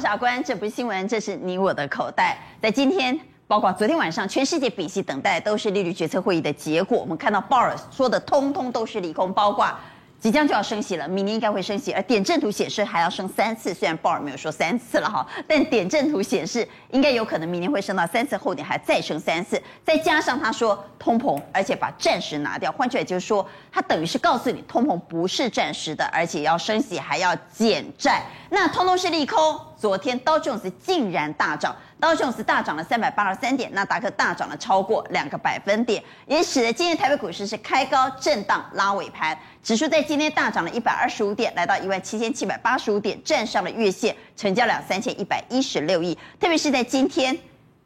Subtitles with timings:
[0.00, 2.38] 我是阿关，这不是新闻，这是你我的口袋。
[2.58, 6.96] 在今天，包括昨天晚上，全世界屏息等待都是利率决策会议的结果。
[6.96, 9.70] 我们看到鲍尔说的，通通都是利空，包括。
[10.18, 13.74] 即将就要升息了，明年应该会升息，而点阵图显示还要升三次。
[13.74, 19.62] 虽然鲍尔没有说三次了哈，但点阵图显示应该有可能明年会升到三次，后年还再升三次。
[19.84, 29.38] 再加上他说通膨，而且把暂时拿掉，换句话就是说，他等于是告诉你通膨不是暂时的，而且要升息还要减债，那通通是利空。
[29.80, 47.34] 昨天道琼斯竟然大涨，道琼斯大涨了三百八十三点，纳达克大涨了超过两个百分点，也使得今天台北股市是开高震荡拉尾盘，指数在今天大涨了一百二十五点，来到一万七千七百八十五点，站上了月线，成交量三千一百一十六亿，特别是在今天。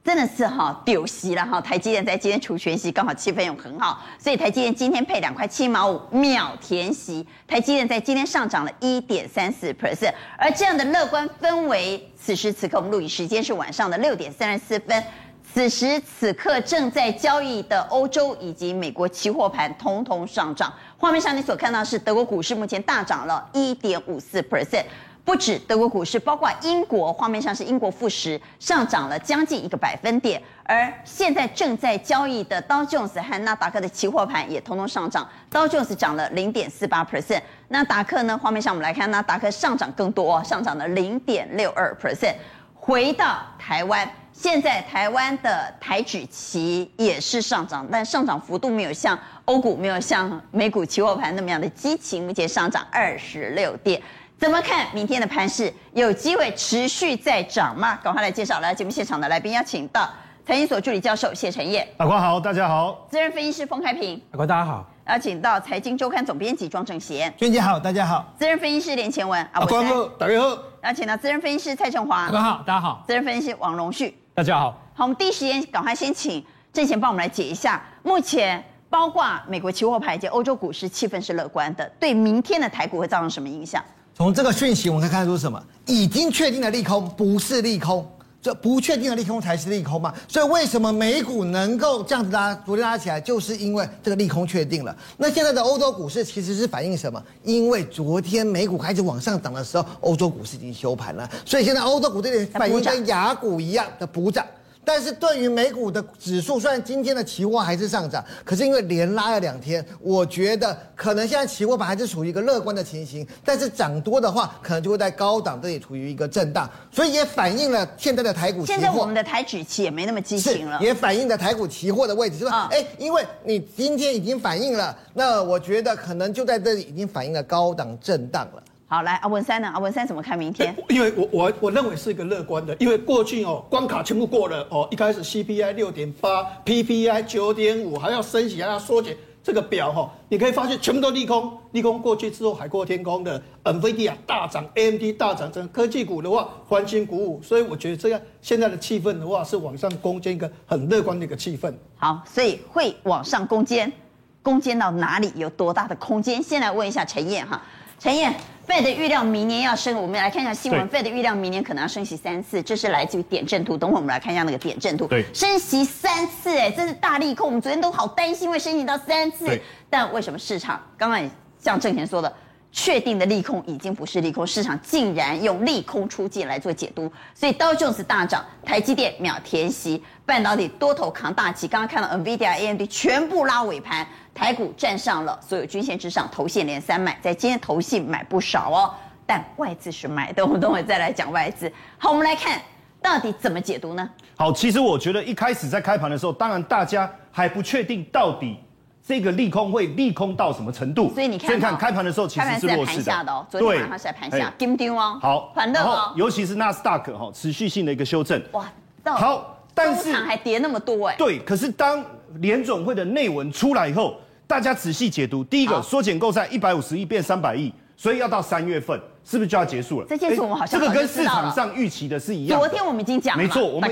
[0.04, 15.02] 真的是哈丢息了哈，台积电在今天除权息，刚好气氛又很好，所以台积电今天配两块七毛五秒填息，台积电在今天上涨了一点三四 percent，而这样的乐观氛围，此时此刻我们录影时间是晚上的六点三十四分，
[15.42, 24.84] 此时此刻正在交易的欧洲以及美国期货盘通通上涨，画面上你所看到是德国股市目前大涨了一点五四 percent。
[25.25, 42.34] 不止德国股市，包括英国，画面上是英国富时上涨了将近一个百分点，而现在正在交易的道琼斯和纳达克的期货盘也通通上涨，道琼斯涨了零点四八 percent，纳达克呢，画面上我们来看，纳达克上涨更多，上涨了零点六二 percent。
[42.75, 54.03] 回到台湾，现在台湾的台指期也是上涨，但上涨幅度没有像欧股、没有像美股期货盘那么样的激情，目前上涨二十六点。
[54.45, 55.73] 怎么看明天的盘势？
[55.95, 57.98] 有机会持续再涨吗？
[58.03, 60.06] 赶快来介绍来节目现场的来宾，邀请到
[60.45, 61.89] 财经所助理教授谢晨彦。
[61.97, 63.06] 阿官好，大家好。
[63.11, 64.20] 资深分析师封开平。
[64.33, 64.87] 阿官大家好。
[65.06, 67.33] 邀请到财经周刊总编辑庄正贤。
[67.39, 68.34] 娟姐好，大家好。
[68.39, 69.48] 资深分析师连前文。
[69.53, 70.59] 阿官好，大家好。
[70.83, 72.25] 邀请到资深分析师蔡正华。
[72.25, 73.03] 阿关好，大家好。
[73.06, 74.15] 资深分析师王荣旭。
[74.34, 74.78] 大家好。
[74.93, 83.83] 好，我们第一时间赶快先请正贤帮我们来解一下，目前包括美国期货盘及欧洲股市气氛是乐观的，对明天的台股会造成什么影响？
[84.16, 85.60] 从这个讯息，我们可以看出什么？
[85.86, 88.08] 已经确定的利空不是利空，
[88.41, 90.14] 这不确定的利空才是利空嘛。
[90.28, 94.97] 所以为什么美股能够这样子拉，昨天拉起来，就是因为这个利空确定了。
[95.16, 97.20] 那现在的欧洲股市其实是反映什么？
[97.42, 104.47] 因为昨天美股开始往上涨的时候，欧洲股市已经休盘了，所以现在欧洲股这里反映跟雅股一样的补涨。
[104.84, 113.27] 但是对于美股的指数，虽然今天的期货还是上涨，可是因为连拉了两天，我觉得可能现在期货盘还是处于一个乐观的情形。
[113.45, 118.78] 但是涨多的话，可能就会在高档这里处于一个震荡，所以也反映了现在的台股期货。
[118.78, 128.62] 现在我们的台指期也没那么激情了，也反映了台股期货的位置，就是说，哎、哦，因为你今天已经反映了，那我觉得可能就在这里已经反映了高档震荡了。
[128.94, 129.69] 好，来阿文山呢？
[129.75, 130.72] 阿文山怎么看明天？
[130.88, 151.75] 因为我我我认为是一个乐观的，因为过去哦关卡全部过了哦，一开始 CPI 六点八，PPI 九点五，还要升息，还要缩减这个表哈，你可以发现全部都利空，利空过去之后海阔天空的，NVIDIA 大涨，AMD 大涨，整个科技股的话欢欣鼓舞，所以我觉得这样现在的气氛的话是往上攻坚一个很乐观的一个气氛。
[151.97, 153.93] 好，所以会往上攻坚，
[154.41, 155.33] 攻坚到哪里？
[155.34, 156.41] 有多大的空间？
[156.41, 157.60] 先来问一下陈燕哈，
[157.99, 158.33] 陈彦。
[158.66, 160.88] Fed 预料明年要升，我们来看一下新闻。
[160.88, 163.76] Fed 预料明年可能要升息三次，这是来自于点阵图。
[163.76, 165.06] 等会我们来看一下那个点阵图。
[165.06, 167.47] 对，升息三次，哎，这是大利空。
[167.47, 169.60] 我们昨天都好担心会升息到三次，
[169.91, 172.32] 但为什么市场刚刚也像正贤说的，
[172.72, 181.69] 确定的利空已经不是利空，市场竟然用利空出尽来做解读，所以道琼斯大涨，台积电秒填息，半导体多头扛大旗。
[181.69, 184.06] 刚刚看到 NVIDIA、AMD 全部拉尾盘。
[184.34, 191.71] 台股站上了所有均线之上，投信连三买，在今天投信买不少哦，但外资是买的，我们等会再来讲外资。
[191.97, 192.61] 好，我们来看
[193.00, 194.11] 到底怎么解读呢？
[194.37, 198.59] 好，其实我觉得一开始在开盘的时候，当然大家还不确定到底
[199.07, 208.65] 这个利空会利空到什么程度，所以你看，先看开盘的时候其实是弱势的，下的哦，昨天晚上是在盘下，金丢哦，好，反正哦，尤其是纳斯达克哈，持续性的一个修正，哇，
[209.04, 212.04] 好，但是还跌那么多哎，对，可是当
[212.41, 214.16] 联总会的内文出来以后。
[214.47, 218.95] 大家仔细解读，第一个缩减购债一百五十亿变三百亿，所以要到三月份，
[219.25, 220.07] 是不是就要结束了？
[220.07, 222.60] 这件事我们好像这个跟市场上预期的是一样。
[222.60, 223.91] 昨天我们已经讲了，没错，我们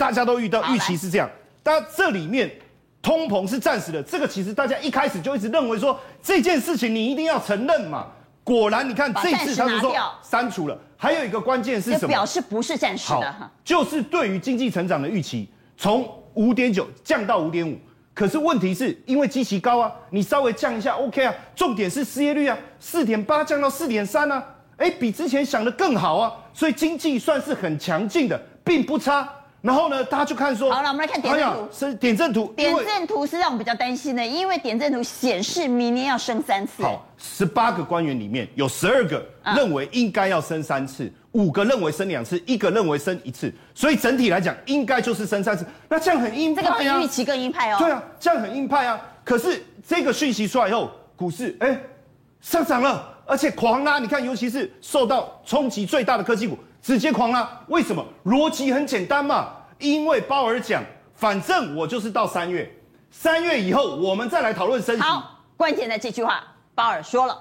[0.00, 1.28] 大家都遇到预期是这样。
[1.62, 2.50] 但这里面
[3.02, 8.06] 通膨是暂时的，这个其实大家一开始就一直认为说这件事情你一定要承认嘛。
[8.42, 10.78] 果然，你看这次他就说删除了。
[10.96, 12.08] 还有一个关键是什么？
[12.08, 15.46] 表示不是暂时的，就是对于经济成长的预期
[15.76, 17.78] 从五点九降到五点五。
[18.14, 21.34] 可是问题是因为基期高啊，你稍微降一下 OK 啊。
[21.56, 24.44] 重点是失业率啊，四点八降到四点三啊，
[24.76, 29.28] 哎，比之前想的更好啊，所以经济算是很强劲的，并不差。
[29.62, 31.68] 然后呢，大家就看说，好了，我们来看点阵图。
[31.72, 36.82] 是点阵图，点阵图是让我们比较担心的，因为点阵图显示明年要升三次。
[36.82, 39.24] 好，十八个官员里面有十二个
[39.54, 45.66] 认为应该要升三次，五、嗯、个认为升两次，一个认为升一次，所以整体来讲应该就是升三次。
[45.88, 47.76] 那这样很硬派、啊、这个比预期更硬派哦。
[47.78, 49.00] 对啊，这样很硬派啊。
[49.24, 51.80] 可是这个讯息出来以后，股市哎
[52.40, 53.98] 上涨了，而且狂拉。
[53.98, 56.58] 你看，尤其是受到冲击最大的科技股。
[56.82, 58.04] 直接狂拉，为什么？
[58.24, 60.82] 逻辑很简单嘛，因为鲍尔讲，
[61.14, 62.68] 反正我就是到三月，
[63.08, 65.00] 三月以后我们再来讨论升息。
[65.00, 66.42] 好，关键在这句话，
[66.74, 67.38] 鲍尔说了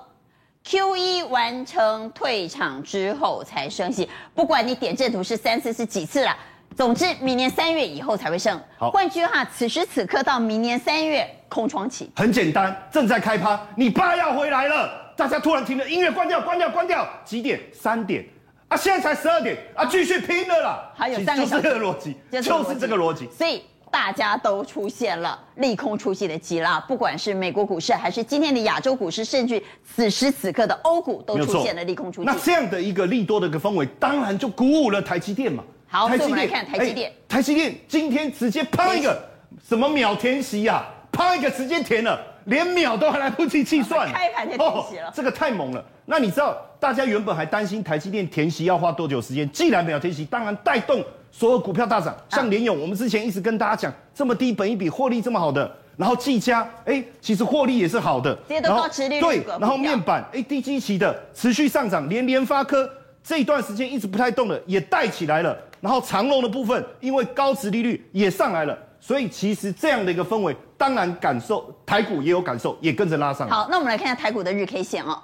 [0.65, 6.37] ，QE 完成退场之后才升息，不管你点阵图是三次是几次啦，
[6.75, 8.59] 总之明年三月以后才会升。
[8.77, 12.09] 好，换句话，此时此刻到明年三月空窗期。
[12.15, 17.59] 很简单，正在开趴，你爸要回来了，大家突然停了音乐，关掉，关掉，关掉，几点？
[17.73, 18.25] 三点。
[18.67, 20.91] 啊，现在才十二点啊，继续拼了啦！
[20.95, 23.27] 还有三个小时，就是这个逻辑，就是这个逻辑。
[23.29, 23.61] 所以
[23.91, 32.25] 大家都出现了利空出尽的急拉，不管是美国股市，还是今天的亚洲股市，甚至此时此刻的欧股，都出现了利空出尽。
[32.25, 35.63] 那这样的一个利多的一个氛围，当然就鼓舞了台积电嘛。
[35.87, 37.11] 好，台积电，我们来看台积电。
[37.27, 39.21] 台积电今天直接啪一个
[39.67, 40.85] 什么秒填息呀？
[41.11, 45.11] 啪一个直接填了，连秒都还来不及计算，开盘就填息了。
[45.13, 45.83] 这个太猛了。
[46.05, 46.57] 那你知道？
[46.79, 52.15] 大家原本还担心台积电填息要花多久时间，既然没有填息，当然带动所有股票大涨。
[52.29, 58.37] 像联咏，我们之前一直跟大家讲，这么低本一笔获利这么好的，然后技嘉，哎，其实获利也是好的。
[58.47, 59.21] 这些都高殖利率。
[59.21, 62.89] 对，然后面板，哎，低基期的持续上涨，连联发科
[63.23, 65.57] 这一段时间一直不太动的也带起来了。
[65.79, 73.55] 然后长隆的部分，因为高值利率也上来了，所以其实这样的一个氛围，当然感受台股也有感受，也跟着拉上来。
[73.55, 75.19] 好，那我们来看一下台股的日 K 线哦。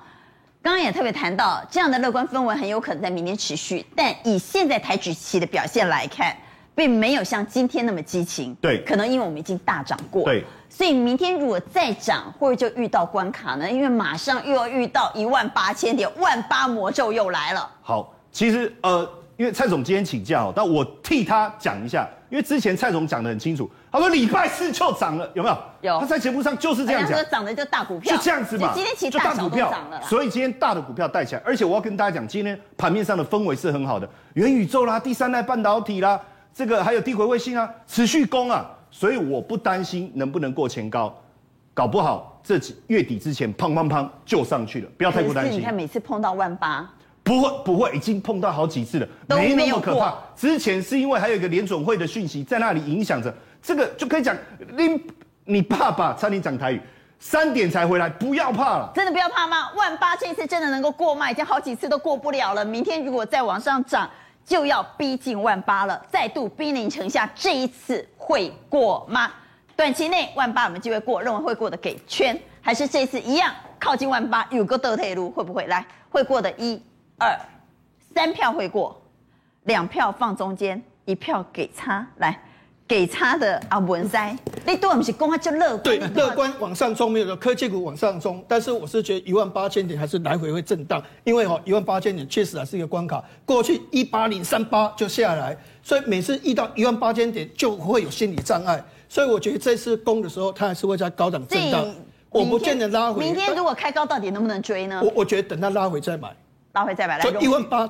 [0.68, 6.36] 刚刚也特别谈到，这样的乐观氛围很有可能在明年持续，但以现在台指期的表现来看，
[6.76, 8.54] 并没有像今天那么激情。
[8.56, 10.26] 对，可能因为我们已经大涨过。
[10.26, 13.72] 对，所以明天如果再涨，会不会就遇到关卡呢？
[13.72, 17.72] 因为马上又要遇到一万八千点，万八魔咒又来了。
[17.82, 19.10] 好，其实呃。
[19.38, 22.10] 因为蔡总今天请假，但我替他讲一下。
[22.30, 25.58] 因为之前蔡总讲得很清楚，他说礼拜四就涨了，有没有？
[25.82, 26.00] 有。
[26.00, 27.14] 他在节目上就是这样讲。
[27.14, 28.72] 说涨的就大股票，就这样子嘛。
[28.74, 31.42] 今天其实大股票涨了，所以今天大的股票带起来。
[31.46, 36.20] 而且我要跟大家讲，今天盘面上的氛围是很好的，元宇宙啦、第三代半导体啦，
[36.54, 41.16] 这个还有低轨卫星啊，持续攻啊，所以我不担心能不能过前高，
[41.74, 45.62] 搞不好这几月底之前，砰砰砰就上去了，不要太过担心。
[45.62, 46.90] 你看每次碰到万八。
[47.28, 50.16] 不会不会，已经碰到好几次了，没那么可怕。
[50.36, 54.36] 之前是因为还有一个联准会的讯息在那里影响着，这个就可以讲，
[54.78, 55.02] 你
[55.44, 56.82] 你爸爸差点讲台语，
[57.20, 58.90] 三点才回来，不要怕了。
[58.96, 59.70] 真的不要怕吗？
[59.76, 61.30] 万八这一次真的能够过吗？
[61.30, 62.64] 已经好几次都过不了了。
[62.64, 64.10] 明天如果再往上涨，
[64.46, 69.30] 就要逼近万八了，再度兵临城下，这一次会过吗？
[69.76, 71.22] 短期内万八有没有机会过？
[71.22, 75.86] 认为会过的给圈，还是这次一样靠近万八有个倒退路会不会来？
[76.10, 76.82] 会过的一。
[77.18, 77.40] 二
[78.14, 79.00] 三票会过，
[79.64, 82.08] 两票放中间，一票给差。
[82.18, 82.40] 来，
[82.88, 85.82] 给差的啊文哉，你对我们是公开就乐观。
[85.84, 93.24] 对，乐观往上冲没有的科技股往上冲，但是我是觉得一万八千点还是来回会震荡，因为哈一万八千点确实还是一个关卡。
[93.46, 101.86] 过去一八零三八就下来，所以每次遇到一万八千点就会有心理障碍，所以我觉得这次攻的时候，它还是会在高档震荡。
[102.30, 103.24] 我不见得拉回。
[103.24, 105.02] 明天如果开高，到底能不能追呢？
[105.04, 106.30] 我我觉得等它拉回再买。
[106.78, 107.90] 拉回再买来，就一万八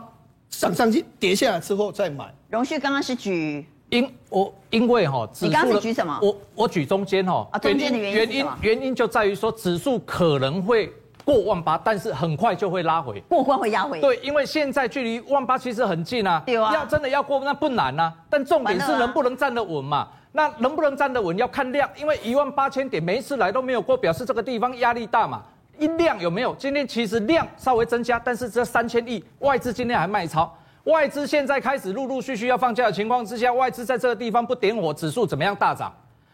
[0.50, 2.34] 上上去，跌下来之后再买。
[2.50, 6.18] 荣旭刚刚是举因我因为哈，你刚刚是举什么？
[6.22, 10.90] 我我举中间哈，啊，中间的原因原因原因就在于说指数可能会
[11.26, 14.00] 过万八，但是很快就会拉回，过关会压回。
[14.00, 20.08] 对，因为现在距离万八其实很近啊，对啊，要真的要过那不难呐，但重点是能不能站得稳嘛？
[20.32, 25.44] 那能不能站得稳要看量，因为一万八千点每一次来都没有过，表示这个地方压力大嘛。
[25.80, 26.54] 音量有没有？
[26.56, 35.94] 今天其实量稍微增加，但是这三千亿外资今天还卖超，外资现在开始陆陆续续要放假的情况之下，外资在这个地方不点火，指数怎么样大涨？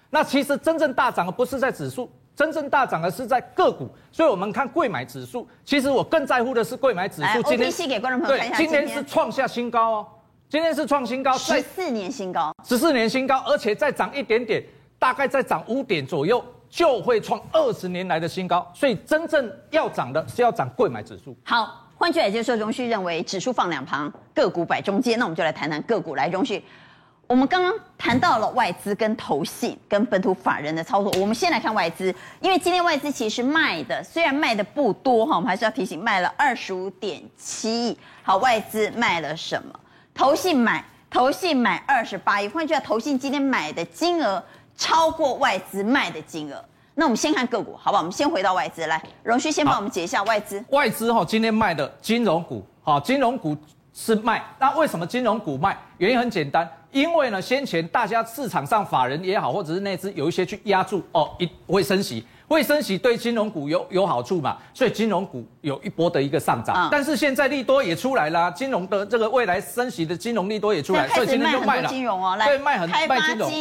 [0.10, 3.90] 那其实真正大涨的不是在指数，真正大涨的是在个股。
[4.12, 7.42] 所以我们看贵买指数，其实我更在乎的是贵买指数。
[7.44, 10.08] 今天给观众朋友看一下，今天是创下新高哦，
[10.48, 14.64] 今天是创新高，十四年新高，十四年新高，而且再涨一点点，
[15.00, 16.44] 大概再涨五点左右。
[16.74, 21.38] 就会创二十年来的新高，所以真正要涨的是要涨贵买指数。
[21.44, 25.20] 好，换句话来说，荣旭认为指数放两旁，个股摆中间。
[25.20, 26.16] 那我们就来谈谈个股。
[26.16, 26.66] 来，荣旭，
[27.28, 32.12] 我们刚刚谈到了外资跟投信跟本土法人的操作，我们先来看外资，
[32.42, 37.96] 因为今天外资其实卖的虽然卖的不多哈，我们还是要提醒卖了二十五点七亿。
[38.24, 39.80] 好，外资卖了什么？
[40.16, 42.48] 投信买，投信买二十八亿。
[42.48, 44.44] 换句话，投信今天买的金额
[44.84, 46.62] 超过外资卖的金额。
[46.94, 48.02] 那我们先看个股，好不好？
[48.02, 50.62] 我们先回到外资来，荣旭先帮我们解一下外资。
[50.72, 53.56] 外资哈，今天卖的金融股，好，金融股。
[53.96, 55.78] 是卖，那为什么金融股卖？
[56.00, 66.76] 原因很简单，因为呢，先前大家市场上法人也好，或者是内资有一些去压住哦，一会升息，会升息对金融股有有好处嘛，所以金融股有一波的一个上涨。
[66.76, 71.88] 嗯、但是现在利多也出来啦，金融的这个未来升息的金融利多也出来，所以今天就卖了。
[71.88, 73.52] 金融哦，来，对，卖很卖金融。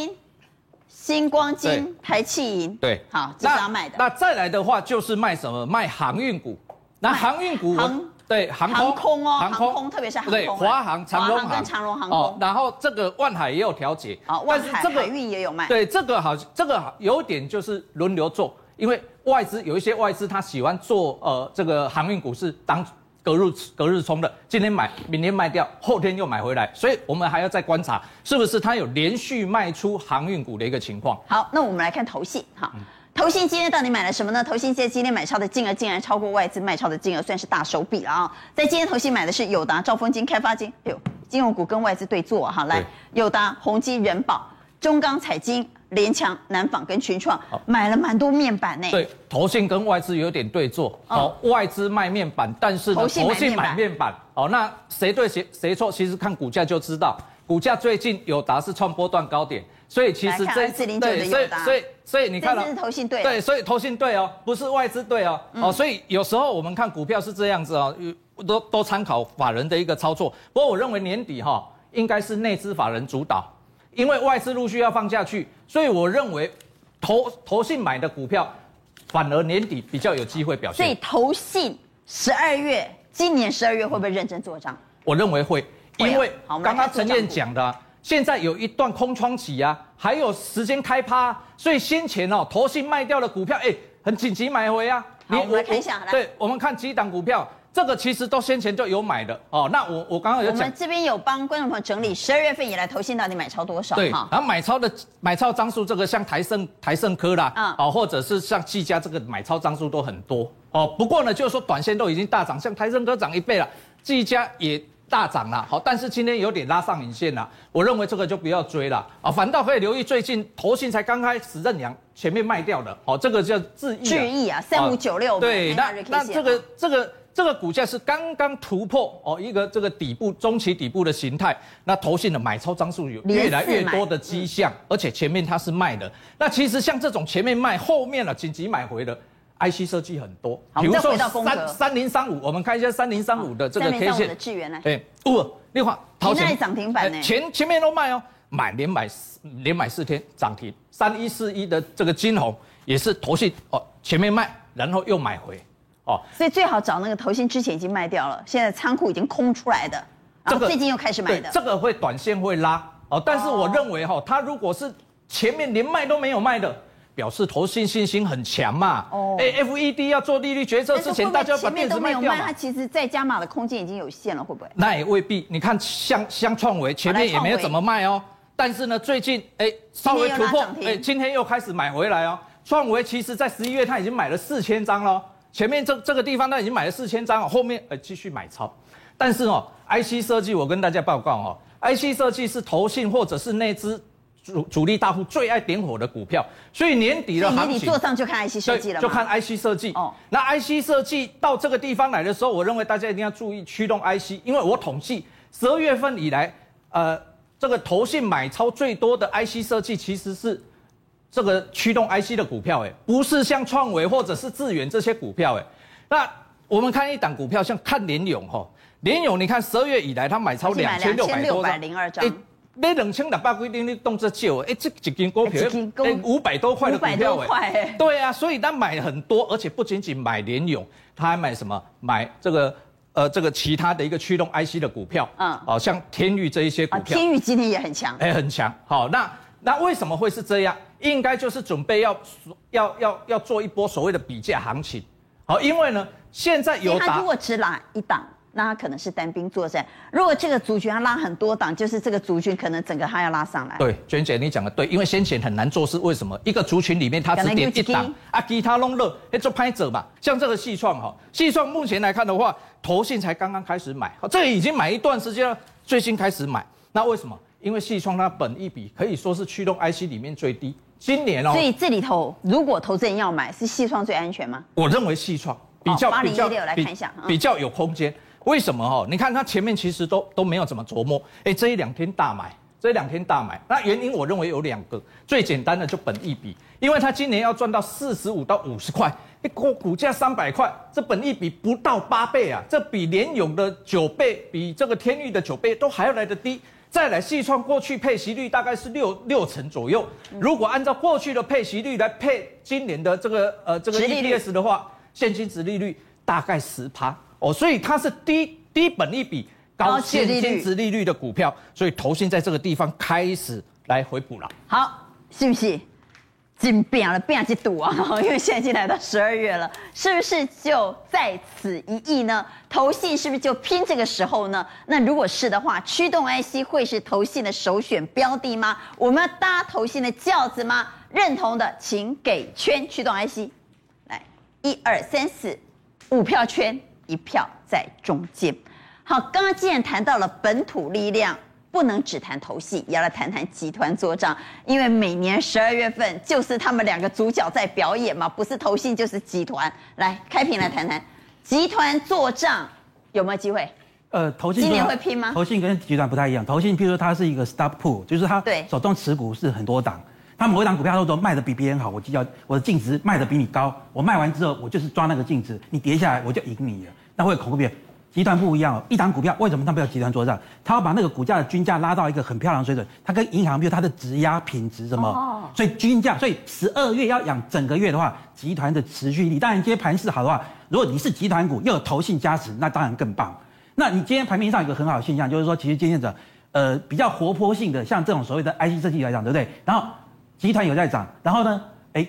[1.03, 3.97] 新光金、台气银，对，好，这是要卖的。
[3.99, 5.67] 那再来的话就是卖什么？
[5.67, 6.57] 卖航运股。
[7.01, 7.91] 那航运股我。
[8.29, 12.17] 对航空，航空哦，航空，特别是航空，对华航、长荣航跟长荣航空。
[12.17, 15.67] 哦，然后这个万海也有调节，啊，万海海运也有卖。
[15.67, 22.87] 对，这个好，这个有点就是轮流做，因为外资有一些外资他喜欢做呃这个航运股是当
[23.23, 31.17] 隔日隔日冲的，今天买，明天卖掉，后天又买回来，所以我们还要再观察是不是它有连续卖出航运股的一个情况。
[31.29, 32.71] 好，那我们来看投信哈。
[32.75, 32.81] 嗯
[33.15, 34.43] 投信今天到底买了什么呢？
[34.43, 38.33] 投信在今天买超的金额竟然超过外资卖超的金额，算是大手笔了啊！
[38.55, 40.99] 在今天投信买的是友达、兆丰金、开发金，哎呦，
[41.29, 42.65] 金融股跟外资对坐哈。
[42.65, 44.49] 来，友达、宏基、仁宝、
[44.81, 48.89] 中钢、彩晶、联强、南纺跟群创，买了蛮多面板呢。
[48.91, 50.99] 对，投信跟外资有点对坐。
[51.09, 54.15] 哦，外资卖面板，但是投信买面板。
[54.35, 55.91] 哦，那谁对谁谁错？
[55.91, 57.17] 其实看股价就知道。
[57.47, 59.65] 股价最近有达是创波段高点。
[59.89, 67.95] 所以其实这对，所以所以所以你看了，投信对，对，所以投信对哦，不是外资对哦，哦，所以有时候我们看股票是这样子哦，
[68.47, 70.31] 都都参考法人的一个操作。
[70.51, 73.47] 不过我认为年底哈，应该是内资法人主导，
[73.95, 76.53] 因为外资陆续要放下去，所以我认为
[77.01, 78.53] 投投信买的股票，
[79.09, 80.85] 反而年底比较有机会表现。
[80.85, 84.77] 所以投信十二月，今年十二月会不会认真做账？
[85.05, 85.65] 我认为会，
[85.99, 86.33] 因为
[86.63, 87.75] 刚刚陈燕讲的。
[88.03, 93.73] 现在有一段空窗期啊，还有时间开趴，所以先前哦，投信卖掉的股票，哎，
[94.03, 95.07] 很紧急买回啊。
[95.29, 96.01] 好，我们来看一下。
[96.05, 99.69] 来，对，我们看几档股票，这个其实都先前就有买的哦。
[99.73, 103.97] 那我我刚刚有讲，我们这边有帮观众朋友整理十二月份以来投信到底买超多少？
[103.97, 110.95] 对，然后买超的买超张数，这个像台盛台盛科啦，啊、嗯，哦，或者是像技嘉这个买超张数都很多哦。
[110.99, 113.69] 不过呢，就是说短线都已经大涨，像台盛科涨一倍了，
[114.03, 114.83] 技嘉也。
[115.11, 139.19] 大涨了，好，但是今天有点拉上影线了，我认为这个就不要追了啊，反倒可以留意最近投信才刚开始认养，前面卖掉的，好，这个叫智易，智易啊，三五九六，对，那那这个这个这个股价是刚刚突破哦，一个这个底部中期底部的形态，那投信的买超张数有越来越多的迹象，而且前面它是卖的，那其实像这种前面卖后面了紧急买回的。
[139.65, 149.09] IC 设计很多，比如说三三零三五，我们看一下三零三五的这个 K 线，智源呢，哎，不，另外，淘前涨停板呢，前前面都卖哦，买连买
[149.59, 152.53] 连买四天涨停，三一四一的这个金红
[152.85, 155.63] 也是投信哦，前面卖，然后又买回，
[156.05, 160.03] 哦，所以最好找那个投信之前已经卖掉了，现在仓库已经空出来的，
[160.45, 164.93] 然后最近又开始买的，这个会短线会拉哦，但是我认为哈，它如果是
[165.29, 166.75] 前面连卖都没有卖的。
[167.15, 169.05] 表示投信信心很强嘛？
[169.11, 172.41] 哦，哎，FED 要做利率决策之前，大家把电子卖掉嘛？
[172.47, 174.71] 它其实再加码的空间已经有限了，会不会？
[174.75, 175.47] 那也未必。
[175.51, 178.23] 你看，像像创维前面也没有怎么卖哦，
[178.57, 182.39] 但是呢，最近哎稍微突破，哎，今天又开始买回来哦。
[182.65, 188.73] 创维其实在十一月他已经买了四千张了，前面这这个地方他已经买了四千张，后面呃继续买超。
[189.17, 194.01] 但是哦，IC 设计我跟大家报告哦，IC 设计是投信或者是那支。
[194.45, 199.93] 主主力大户最爱点火的股票，所以年底的行情，年底做账就看 IC 设计了，就看 IC 设计。
[199.93, 206.53] 哦，那 IC 设计到这个地方来的时候，我认为大家一定要注意驱动 IC，因为我统计十二月份以来，
[206.91, 207.17] 呃，
[207.57, 210.61] 这个投信买超最多的 IC 设计其实是
[211.33, 215.65] 这个驱动 IC 的股票，哎，不是像创维或者是智原这些股票，哎，
[216.11, 216.31] 那
[216.69, 218.69] 我们看一档股票，像看联咏哈，
[219.01, 222.25] 联咏你看十二月以来它买超两千六百多张。
[222.75, 231.83] 买两千两百规定的动作少，哎，这几根股票，哎，五百多块的股票，哎，对啊，所以他买很多，而且不仅仅买联咏，他还买什么？
[232.01, 232.75] 买这个，
[233.13, 238.75] 呃，这个其他的一个驱动 IC 的股票，嗯，哦，像天钰这一些股票，天钰今天也很强，哎，很强。
[238.87, 240.75] 好，那那为什么会是这样？
[241.03, 242.19] 应该就是准备要
[242.71, 245.03] 要要要做一波所谓的比价行情。
[245.45, 248.27] 好，因为呢，现在有他如果只拿一档。
[248.55, 249.83] 那他可能是单兵作战。
[250.13, 253.79] 如果这个族群要拉很多档，就是这个族群可能整个他要拉上来。
[253.79, 256.39] 对，娟姐你讲的对，因为先前很难做事，为什么？
[256.45, 260.05] 一个族群里面他只点一档啊，其他弄热，哎，做拍者嘛。
[260.21, 266.63] 像这个细创哈，细创目前来看的话，投信才刚刚开始买，这已经买一段时间了，最新开始买。
[266.93, 267.35] 那为什么？
[267.63, 271.53] 因为细创它本益比可以说是驱动 IC 里面最低，今年哦。
[271.53, 274.63] 所以这里头，如果投资人要买，是细创最安全吗？
[274.75, 278.15] 我认为细创比较八零一六来看一下，比较有空间。
[278.45, 279.05] 为什么哈？
[279.11, 296.61] 你看它前面其实都都没有怎么琢磨，哎，这一两天大买，这一两天大买，那原因我认为有两个，最简单的就本一比，因为它今年要赚到四十五到五十块，一股股价三百块，这本一比不到八倍啊，这比联勇的九倍，比这个天域的九倍都还要来得低。
[296.93, 300.07] 再来，细创过去配息率大概是六六成左右，
[300.39, 307.17] 如果按照过去的配息率来配今年的这个呃这个 EPS 的话，现金值利率大概十趴。
[307.39, 314.47] 哦，所以它是低低本利比、高现金值利率的股票，所以投信在这个地方开始来回补了。
[314.67, 315.81] 好，信不是？
[316.63, 317.93] 真变了，变几赌啊！
[318.23, 322.47] 因为现在已经来到十二月了，是不是就在此一役呢？
[322.69, 324.65] 投信是不是就拼这个时候呢？
[324.87, 328.79] 那如果是的话，驱动 IC 会是投信的首选标的吗？
[328.97, 330.87] 我们要搭投信的轿子吗？
[331.11, 333.51] 认同的请给圈驱动 IC，
[334.07, 334.23] 来，
[334.63, 335.59] 一二三四，
[336.11, 336.81] 五票圈。
[337.09, 338.57] 一票在中间。
[339.03, 341.37] 好，刚刚既然谈到了本土力量，
[341.73, 344.37] 不能只谈投信，也要来谈谈集团作账。
[344.67, 349.73] 因为每年十二月份就是他们两个主角在表演嘛，不是投信就是集团。
[349.97, 351.03] 来，开屏来谈谈
[351.43, 352.69] 集团作账
[353.13, 353.69] 有没有机会？
[354.11, 355.33] 呃，投信今年会拼吗？
[355.33, 359.99] 投信跟集团不太一样，投信譬如说它是一个 stock pool，就是它手中持股是很多档，
[360.37, 366.93] 它某一档股票都卖的比别人好，我就要我的净值卖的比你高，我卖完之后我就是抓那个净值，你跌下来我就赢你了。
[367.17, 367.73] 那会恐怖片，
[368.13, 368.83] 集团不一样哦。
[368.91, 370.39] 一档股票为什么它不要集团作帐？
[370.63, 372.87] 它要把那个股价的均价拉到一个很漂亮的水准。
[373.03, 379.39] 它跟银行比如它的质押品质什么，哦、所以均价，所以十二月要养整个月的话，集团的持续力。
[379.39, 383.35] 当然，今天盘势好的话，如果你是集团股又有投信加持，那当然更棒。
[383.75, 386.15] 那你今天盘面上有一个很好的现象，就是说，其实今天的
[386.53, 389.49] 呃比较活泼性的，像这种所谓的 IC 设计来讲，对不对？
[389.65, 389.87] 然后
[390.37, 391.63] 集团有在涨，然后呢，
[391.95, 392.07] 哎，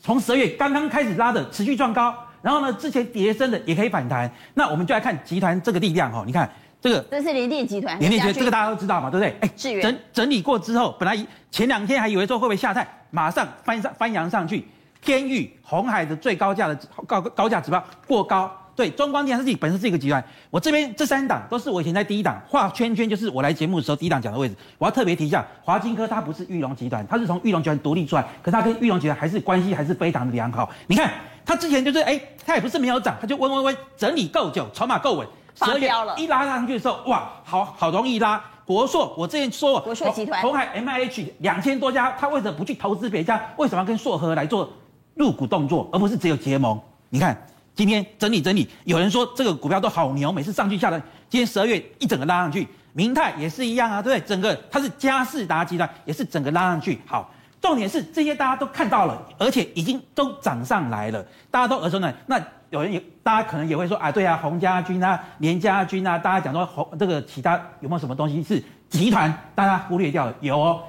[0.00, 2.14] 从十二月刚刚开始拉的持续创高。
[2.42, 6.22] 然后呢，之前跌升的也可以反弹，那我们就来看集团这个力量哈。
[6.26, 6.50] 你看
[6.80, 9.36] 这个，这是联电集团，联电集团这个大家都知道嘛，对不对？
[9.40, 14.66] 哎，整整整理过之后，本来前两天还以为说会不会下探，马上翻上翻扬上去。
[15.02, 18.54] 天域、红海的最高价的高高价指标过高。
[18.76, 24.54] 对，中光电它自己本身是一个集团，我这边这三档都是我以前在第一档画圈圈，就是我来节目的时候第一档讲的位置。
[24.76, 30.70] 我要特别提一下，华金科它不是玉龙集团，它是从玉龙集团独立出来，可是它跟玉龙集团还是关系还是非常的良好。
[30.86, 31.10] 你看
[31.44, 36.14] 它之前就是哎，它也不是没有涨，它就温温温整理够久，筹码够稳，发飙了。
[36.16, 38.42] 一拉上去的时候，哇，好好容易拉。
[38.64, 43.40] 国硕，我之前说国硕集团，鸿海 M I H 两千多家，他为什么不去投资别家？
[43.56, 44.72] 为什么要跟硕和来做
[45.14, 46.80] 入股动作，而不是只有结盟？
[47.08, 47.46] 你看。
[47.72, 51.00] 今天整理整理，有人说这个股票都好牛，每次上去下来，
[51.30, 54.28] 今天十二月一整个拉上去，明泰也是一样啊，对不对？
[54.28, 57.00] 整个它是嘉士达集团，也是整个拉上去。
[57.06, 62.18] 好，重点是这些大家都看到了，而且已经都涨上来了，大家都耳熟能详。
[62.26, 70.34] 那有人也，大家可能也会说啊，对啊，洪家军啊，联家军啊，大家讲说洪这个其他有没有什么东西是集团，大家忽略掉了？
[70.40, 70.82] 有哦。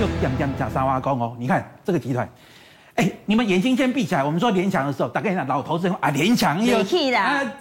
[0.00, 2.28] 就讲讲讲三挖工哦，你看这个集团，
[3.02, 4.22] 哎，你们眼睛先闭起来。
[4.22, 6.84] 我们说联强的时候，大概讲老头子啊，联强的，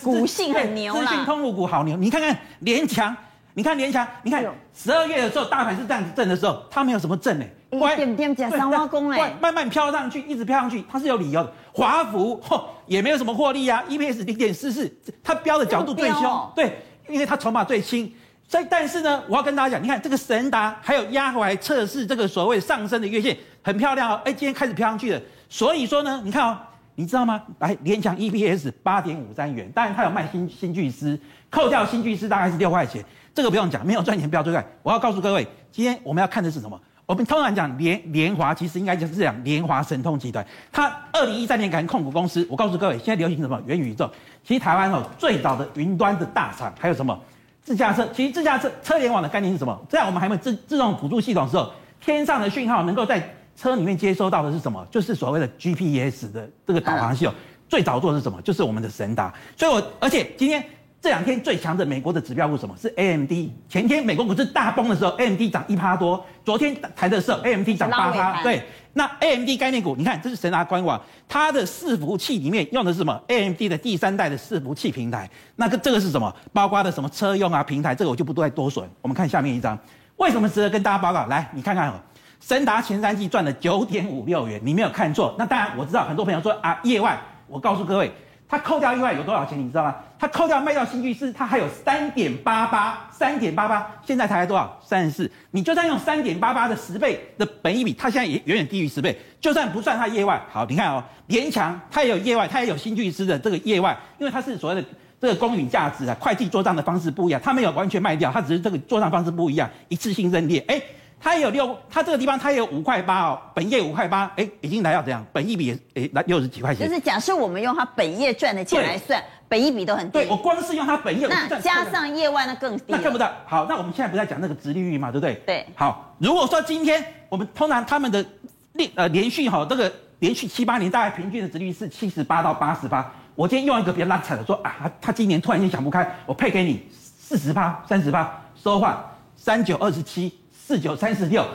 [0.04, 1.97] 股性很牛啦，资讯通路股好牛。
[1.97, 3.15] 你看看联强，
[3.56, 11.51] 你看联强，你看十二月的时候，大盘是这样子震的时候，它没有什么震哎，一点点讲三挖工哎，慢慢飘上去，一直飘上去，它是有理由的。
[11.73, 16.77] 华孚嚯也没有什么获利啊，EPS 零点四四，它飙的角度最凶，对，
[17.10, 18.13] 因为它筹码最轻。
[18.51, 24.21] 所以，但是呢，我要跟大家讲，你看这个神达还有压回来测试这个所谓上升的月线，很漂亮哦。
[24.25, 25.21] 哎，今天开始飘上去了。
[25.47, 26.57] 所以说呢，你看哦，
[26.95, 27.41] 你知道吗？
[27.59, 31.17] 来，联强 EPS 八点五三元，当然它有卖新新巨狮，
[31.49, 33.01] 扣掉新巨狮大概是六块钱。
[33.33, 34.53] 这个不用讲，没有赚钱不要追。
[34.83, 36.77] 我要告诉各位，今天我们要看的是什么？
[37.05, 40.45] 我们通常讲联联华，其实应该就是这样，联华神通集团。
[40.73, 42.45] 它二零一三年改成控股公司。
[42.49, 43.61] 我告诉各位，现在流行什么？
[43.65, 44.11] 元宇宙。
[44.43, 47.17] 其实台湾哦，最早的云端的大厂还有什么？
[47.63, 49.80] 自驾车其实自驾车车联网的概念是什么？
[49.88, 54.86] 在我们还没有自自动辅助系统的时候，天上的讯号能够在车里面接收到的是什么？
[54.89, 57.34] 就是所谓的 GPS 的这个导航系统。
[57.69, 58.41] 最早做的是什么？
[58.41, 59.34] 就是我们的神达。
[59.56, 60.62] 所以我而且今天
[61.01, 62.75] 这两天最强的美国的指标股什么？
[62.79, 63.31] 是 AMD。
[63.67, 66.23] 前天美国股市大崩的时候，AMD 涨一趴多。
[66.45, 68.43] 昨天谈的时候，AMD 涨八趴。
[68.43, 68.61] 对，
[68.93, 75.27] 那 AMD 概念股，你看这是神达官网，它的伺服器里面用的是什么？AMD 的第三代的伺服器平台。
[75.55, 76.31] 那个这个是什么？
[76.53, 78.87] 包括的什么车用啊平台，这个我就不再多说。
[79.01, 79.75] 我们看下面一张，
[80.17, 81.25] 为什么值得跟大家报告？
[81.25, 81.93] 来，你看看哦，
[82.39, 85.33] 神达前三季赚了九点五六元，你没有看错。
[85.39, 88.11] 那当然我知道很多朋友说啊，业外，我告诉各位。
[88.51, 89.57] 它扣掉意外有多少钱？
[89.57, 89.95] 你知道吗？
[90.19, 94.77] 它扣掉卖掉新巨师，它还有三点八八，三点八八，现在才多少？
[94.83, 95.31] 三十四。
[95.51, 99.17] 你就算用三点八八的十倍的本益比，它现在也远远低于十倍。
[99.39, 104.85] 就算不算它业外，好，你看哦，联强它也有业外，它也有新巨师的这个业外，因为它是所谓的
[105.21, 110.61] 这个公允价值啊，会计做账的方式不一样，它没有完全卖掉，它只是这个做账方式不一样，一次性认列。
[110.67, 110.81] 哎。
[111.23, 116.89] 它也有六，它这个地方它也有五块八哦，本业五块八，哎，已经来到这样，本一比也哎来六十几块钱。
[116.89, 120.13] 就是假设我们用它本业赚的钱来算，本一比都很低。
[120.13, 122.86] 对，我光是用它本业，那加上业外那更低。
[122.88, 123.31] 那看不到。
[123.45, 125.36] 好，那我们现在不是在讲那个殖利率嘛，对不对？
[125.45, 125.65] 对。
[125.75, 128.25] 好，如果说今天我们通常他们的
[128.73, 138.97] 连呃连续哈这个连续七八年大概平均的殖利率是七十八到八十八，我今天用一个比较拉惨的说啊，他他今年突然间想不开，我配给你四十八、三十八，收换
[139.36, 140.40] 三九二十七。
[140.71, 141.45] 四九三十六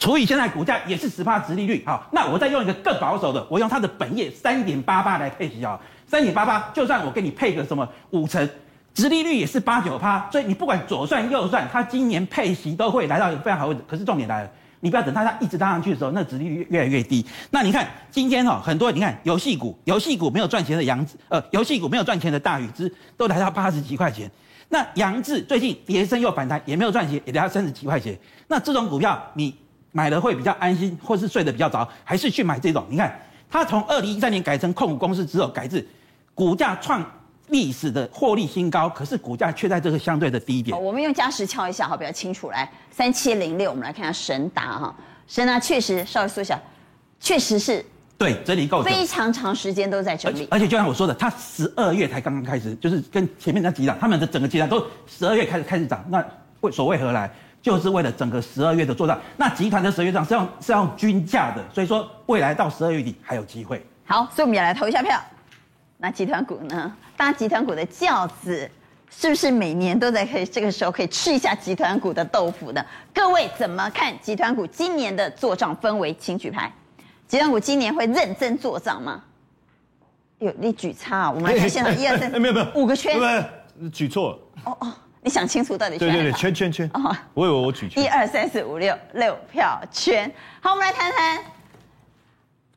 [0.00, 8.50] 除以现在股价也是十趴殖利率，好，那我再用一个更保守的，我用它的本业三点八八来配息啊，三点八八，就算我给你配个什么五成，
[8.92, 13.80] 殖利率也是八九趴，所以你不管左算右算，它今年配息都会来到一个非常好位置。
[13.86, 17.24] 可是重点来了，你不要等它它一直搭上去的时候，那殖利率越来越低。
[17.52, 24.28] 那你看今天哈，很多你看游戏股，游戏股没有赚钱的扬子，呃，游戏股没有赚钱的大禹之都来到八十几块钱。
[24.68, 28.18] 那杨志最近跌升又反弹，也没有赚钱，也得要三十几块钱。
[28.48, 29.54] 那这种股票你
[29.92, 32.84] 买了会比较安心，或是睡得比较着，还是去买这种？
[32.88, 35.86] 你看，它从二零一三年改成控股公司之后，改制
[36.34, 37.04] 股价创
[37.48, 40.82] 历史的获利新高，可是股价却在这个相对的低点。
[40.82, 42.50] 我们用加时敲一下，好比较清楚。
[42.50, 44.96] 来，三七零六，我们来看下神达哈，
[45.28, 46.58] 神达确实稍微缩小，
[47.20, 47.84] 确实是。
[48.16, 56.24] 对，整理够非常长时间都在整理，而且就像我说的，它十二月才刚刚开始，就是跟前面那几档，他们的整个集团都十二月开始开始涨，那
[56.60, 57.30] 为所为何来？
[57.60, 59.18] 就是为了整个十二月的做账。
[59.38, 63.82] 那集团的十二月账是要是要均价的，所以说未来到十二月底还有机会。
[64.04, 65.18] 好，所以我们也来投一下票。
[65.96, 66.94] 那集团股呢？
[67.16, 68.70] 搭集团股的轿子，
[69.10, 72.84] 是不是每年都在可以这个时候可以吃一下集团股的豆腐呢？
[73.14, 76.14] 各位怎么看集团股今年的做账氛围？
[76.20, 76.70] 请举牌。
[77.34, 79.20] 集团股今年会认真做账吗？
[80.38, 81.30] 有你举差啊！
[81.32, 83.26] 我们来看现场一二三，没有没有五个圈，没
[83.82, 84.38] 有举错了。
[84.66, 86.08] 哦哦，你想清楚到底圈？
[86.08, 86.88] 对对对，圈圈圈。
[86.94, 88.00] 哦，我以为我举圈。
[88.00, 90.32] 一二三四五六六票圈。
[90.60, 91.44] 好，我们来谈谈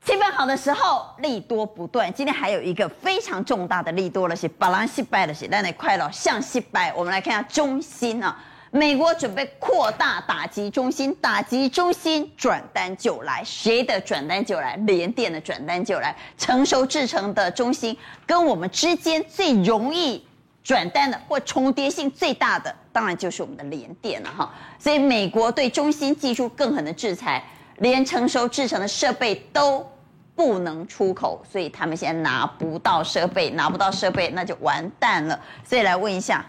[0.04, 2.12] 气氛好的时候利多不断。
[2.12, 6.92] 今天还有一个非常重大的利多了，是巴兰西拜了是，让你快乐向西拜。
[6.96, 8.36] 我们来看一下中心啊。
[8.72, 14.76] 美国准备扩大打击中心，打击中心转单就来，谁的转单就来？
[14.86, 16.14] 联电的转单就来。
[16.38, 20.26] 成熟制程的中心跟我们之间最容易
[20.64, 24.54] 转单的或重叠性最大的，当然就是我们的联电了哈。
[24.78, 27.42] 所以美国对中芯祭出更狠的制裁，
[27.78, 29.90] 连成熟制程的设备都
[30.36, 35.40] 不能出口，所以他们现在拿不到设备，拿不到设备那就完蛋了。
[35.64, 36.46] 所以来问一下。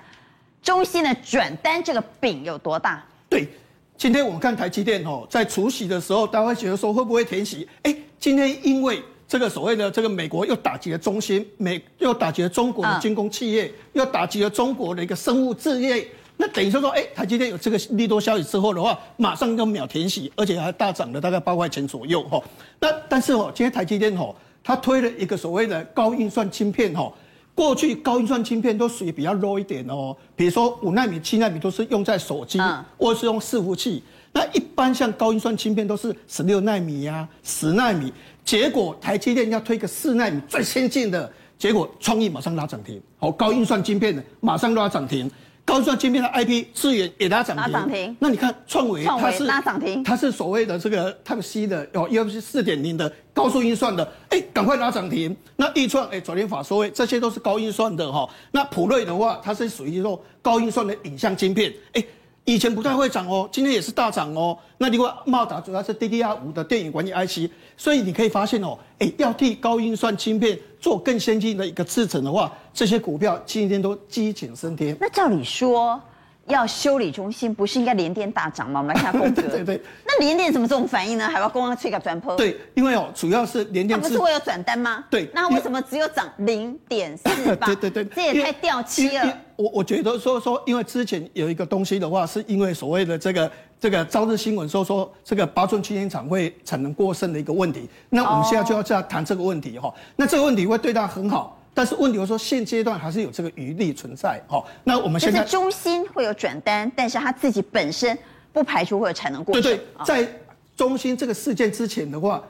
[0.62, 3.04] 中芯的转单这个饼有多大？
[3.28, 3.48] 对，
[3.96, 7.68] 今天我们看台积电哦，在除息的时候，大家会觉得说会不会填息？
[7.82, 22.42] 哎，今天因为这个所谓的这个美国又打击了中芯，美又打击了中国的军工企业，又打击了中国的一个生物制业，那等于说说，哎，台积电有这个利多消息之后的话，马上就秒填息，而且还大涨了大概八块钱左右哈。
[22.80, 27.12] 那但是哦，今天台积电哦，它推了一个所谓的高运算芯片哈。
[27.58, 32.56] 过去高运算芯片都属于比较 low 一点哦，比如说五纳米、七纳米都是用在手机，
[32.96, 34.00] 或是用伺服器。
[34.30, 38.12] 那一般像高运算芯片都是十六纳米呀、啊、十纳米。
[38.44, 43.02] 结果台积电要推个四纳米最先进的，结果创意马上拉涨停。
[43.18, 45.28] 好，高运算芯片的马上拉涨停。
[45.68, 48.16] 高算晶片的 IP 资源也拉涨停，拉涨停。
[48.18, 55.36] 那你看创维，它是拉涨停，它是所谓的这个 Type C 的哦，UFC 四点零的高速运算的，哎，赶快拉涨停。
[55.56, 58.26] 那易创，哎，昨天法说会，这些都是高运算的哈。
[58.50, 62.02] 那普瑞的话，它是属于说高运算的影像晶片，哎。
[62.48, 64.56] 以前不太会涨哦，今天也是大涨哦。
[64.78, 74.96] 那另外茂达主要是 DDR 五的电影管理 IC，所以你可以发现哦，哎，要替高运算芯片做更先进的一个制程的话，这些股票今天都激情升天。
[74.98, 76.00] 那照理说，
[76.48, 78.80] 要修理中心，不是应该连电大涨吗？
[78.80, 79.42] 我们来看风格。
[79.42, 79.82] 对对对。
[80.06, 81.28] 那连电怎么这种反应呢？
[81.28, 82.36] 还要公安催个转破？
[82.36, 84.00] 对，因为哦，主要是连电。
[84.00, 85.04] 它不是会有转单吗？
[85.10, 85.28] 对。
[85.34, 87.66] 那为什么只有涨零点四八？
[87.72, 88.04] 对对对。
[88.06, 89.38] 这也太掉漆了。
[89.56, 97.88] 我我觉得说说，因为之前有一个东西的话，是因为所谓的这个这个朝日新闻说说这个八寸晶圆厂会产能过剩的一个问题。
[98.08, 99.92] 那我们现在就要这样谈这个问题哈。
[100.14, 101.57] 那这个问题会对它很好。
[101.78, 104.64] 但是问题，我说现阶段还是有这个余力存在，哦。
[104.82, 108.18] 那我们现在中心会有转单，但是他自己本身
[108.52, 109.62] 不排除会有产能过剩。
[109.62, 110.28] 对对，在
[110.76, 112.42] 中心这个事件之前的话，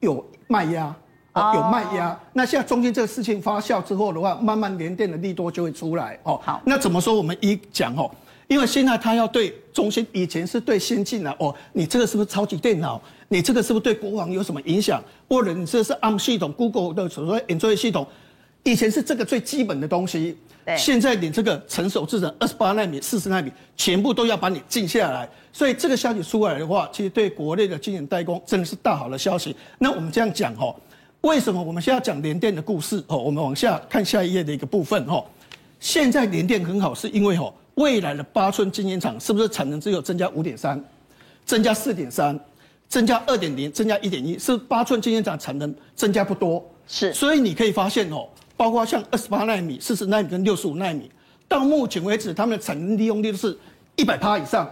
[0.00, 0.92] 有卖压，
[1.34, 2.18] 哦，有卖压。
[2.32, 6.40] 那现在中心这个事情发酵之后的话，慢慢联电的利多就会出来，哦。
[6.42, 7.14] 好，那怎么说？
[7.14, 8.10] 我们一讲哦，
[8.48, 13.00] 因为现在他要对中心，以前是对先进的哦，你这个是不是超级电脑？
[13.28, 15.00] 你这个是不是对国防有什么影响？
[15.28, 18.04] 或者你这是 ARM 系统，Google 的所谓 Android 系统？
[18.64, 25.28] 以前是这个最基本的东西，对，现在你这个成熟制程二十八纳米、四十纳米，全部都要把你禁下来。
[25.52, 29.54] 所以这个消息出来的话，其实对国内的晶圆代工真的是大好的消息。
[29.78, 30.74] 那我们这样讲哈，
[31.22, 33.02] 为什么我们现在讲联电的故事？
[33.08, 35.24] 哦，我们往下看下一页的一个部分哈。
[35.80, 40.82] 现在联电很好，是因为哦，未来的八寸晶圆厂是不是产能只有增加五点三，
[41.44, 42.38] 增加四点三，
[42.88, 46.64] 增加二点零，增加一点一，是八寸晶圆厂产能增加不多。
[46.86, 48.28] 是，所以你可以发现哦。
[48.62, 51.10] 包括像二十八纳米、四十纳米跟六十五纳米，
[51.48, 53.58] 到目前为止，他们的产能利用率都是
[53.96, 54.70] 一百趴以上，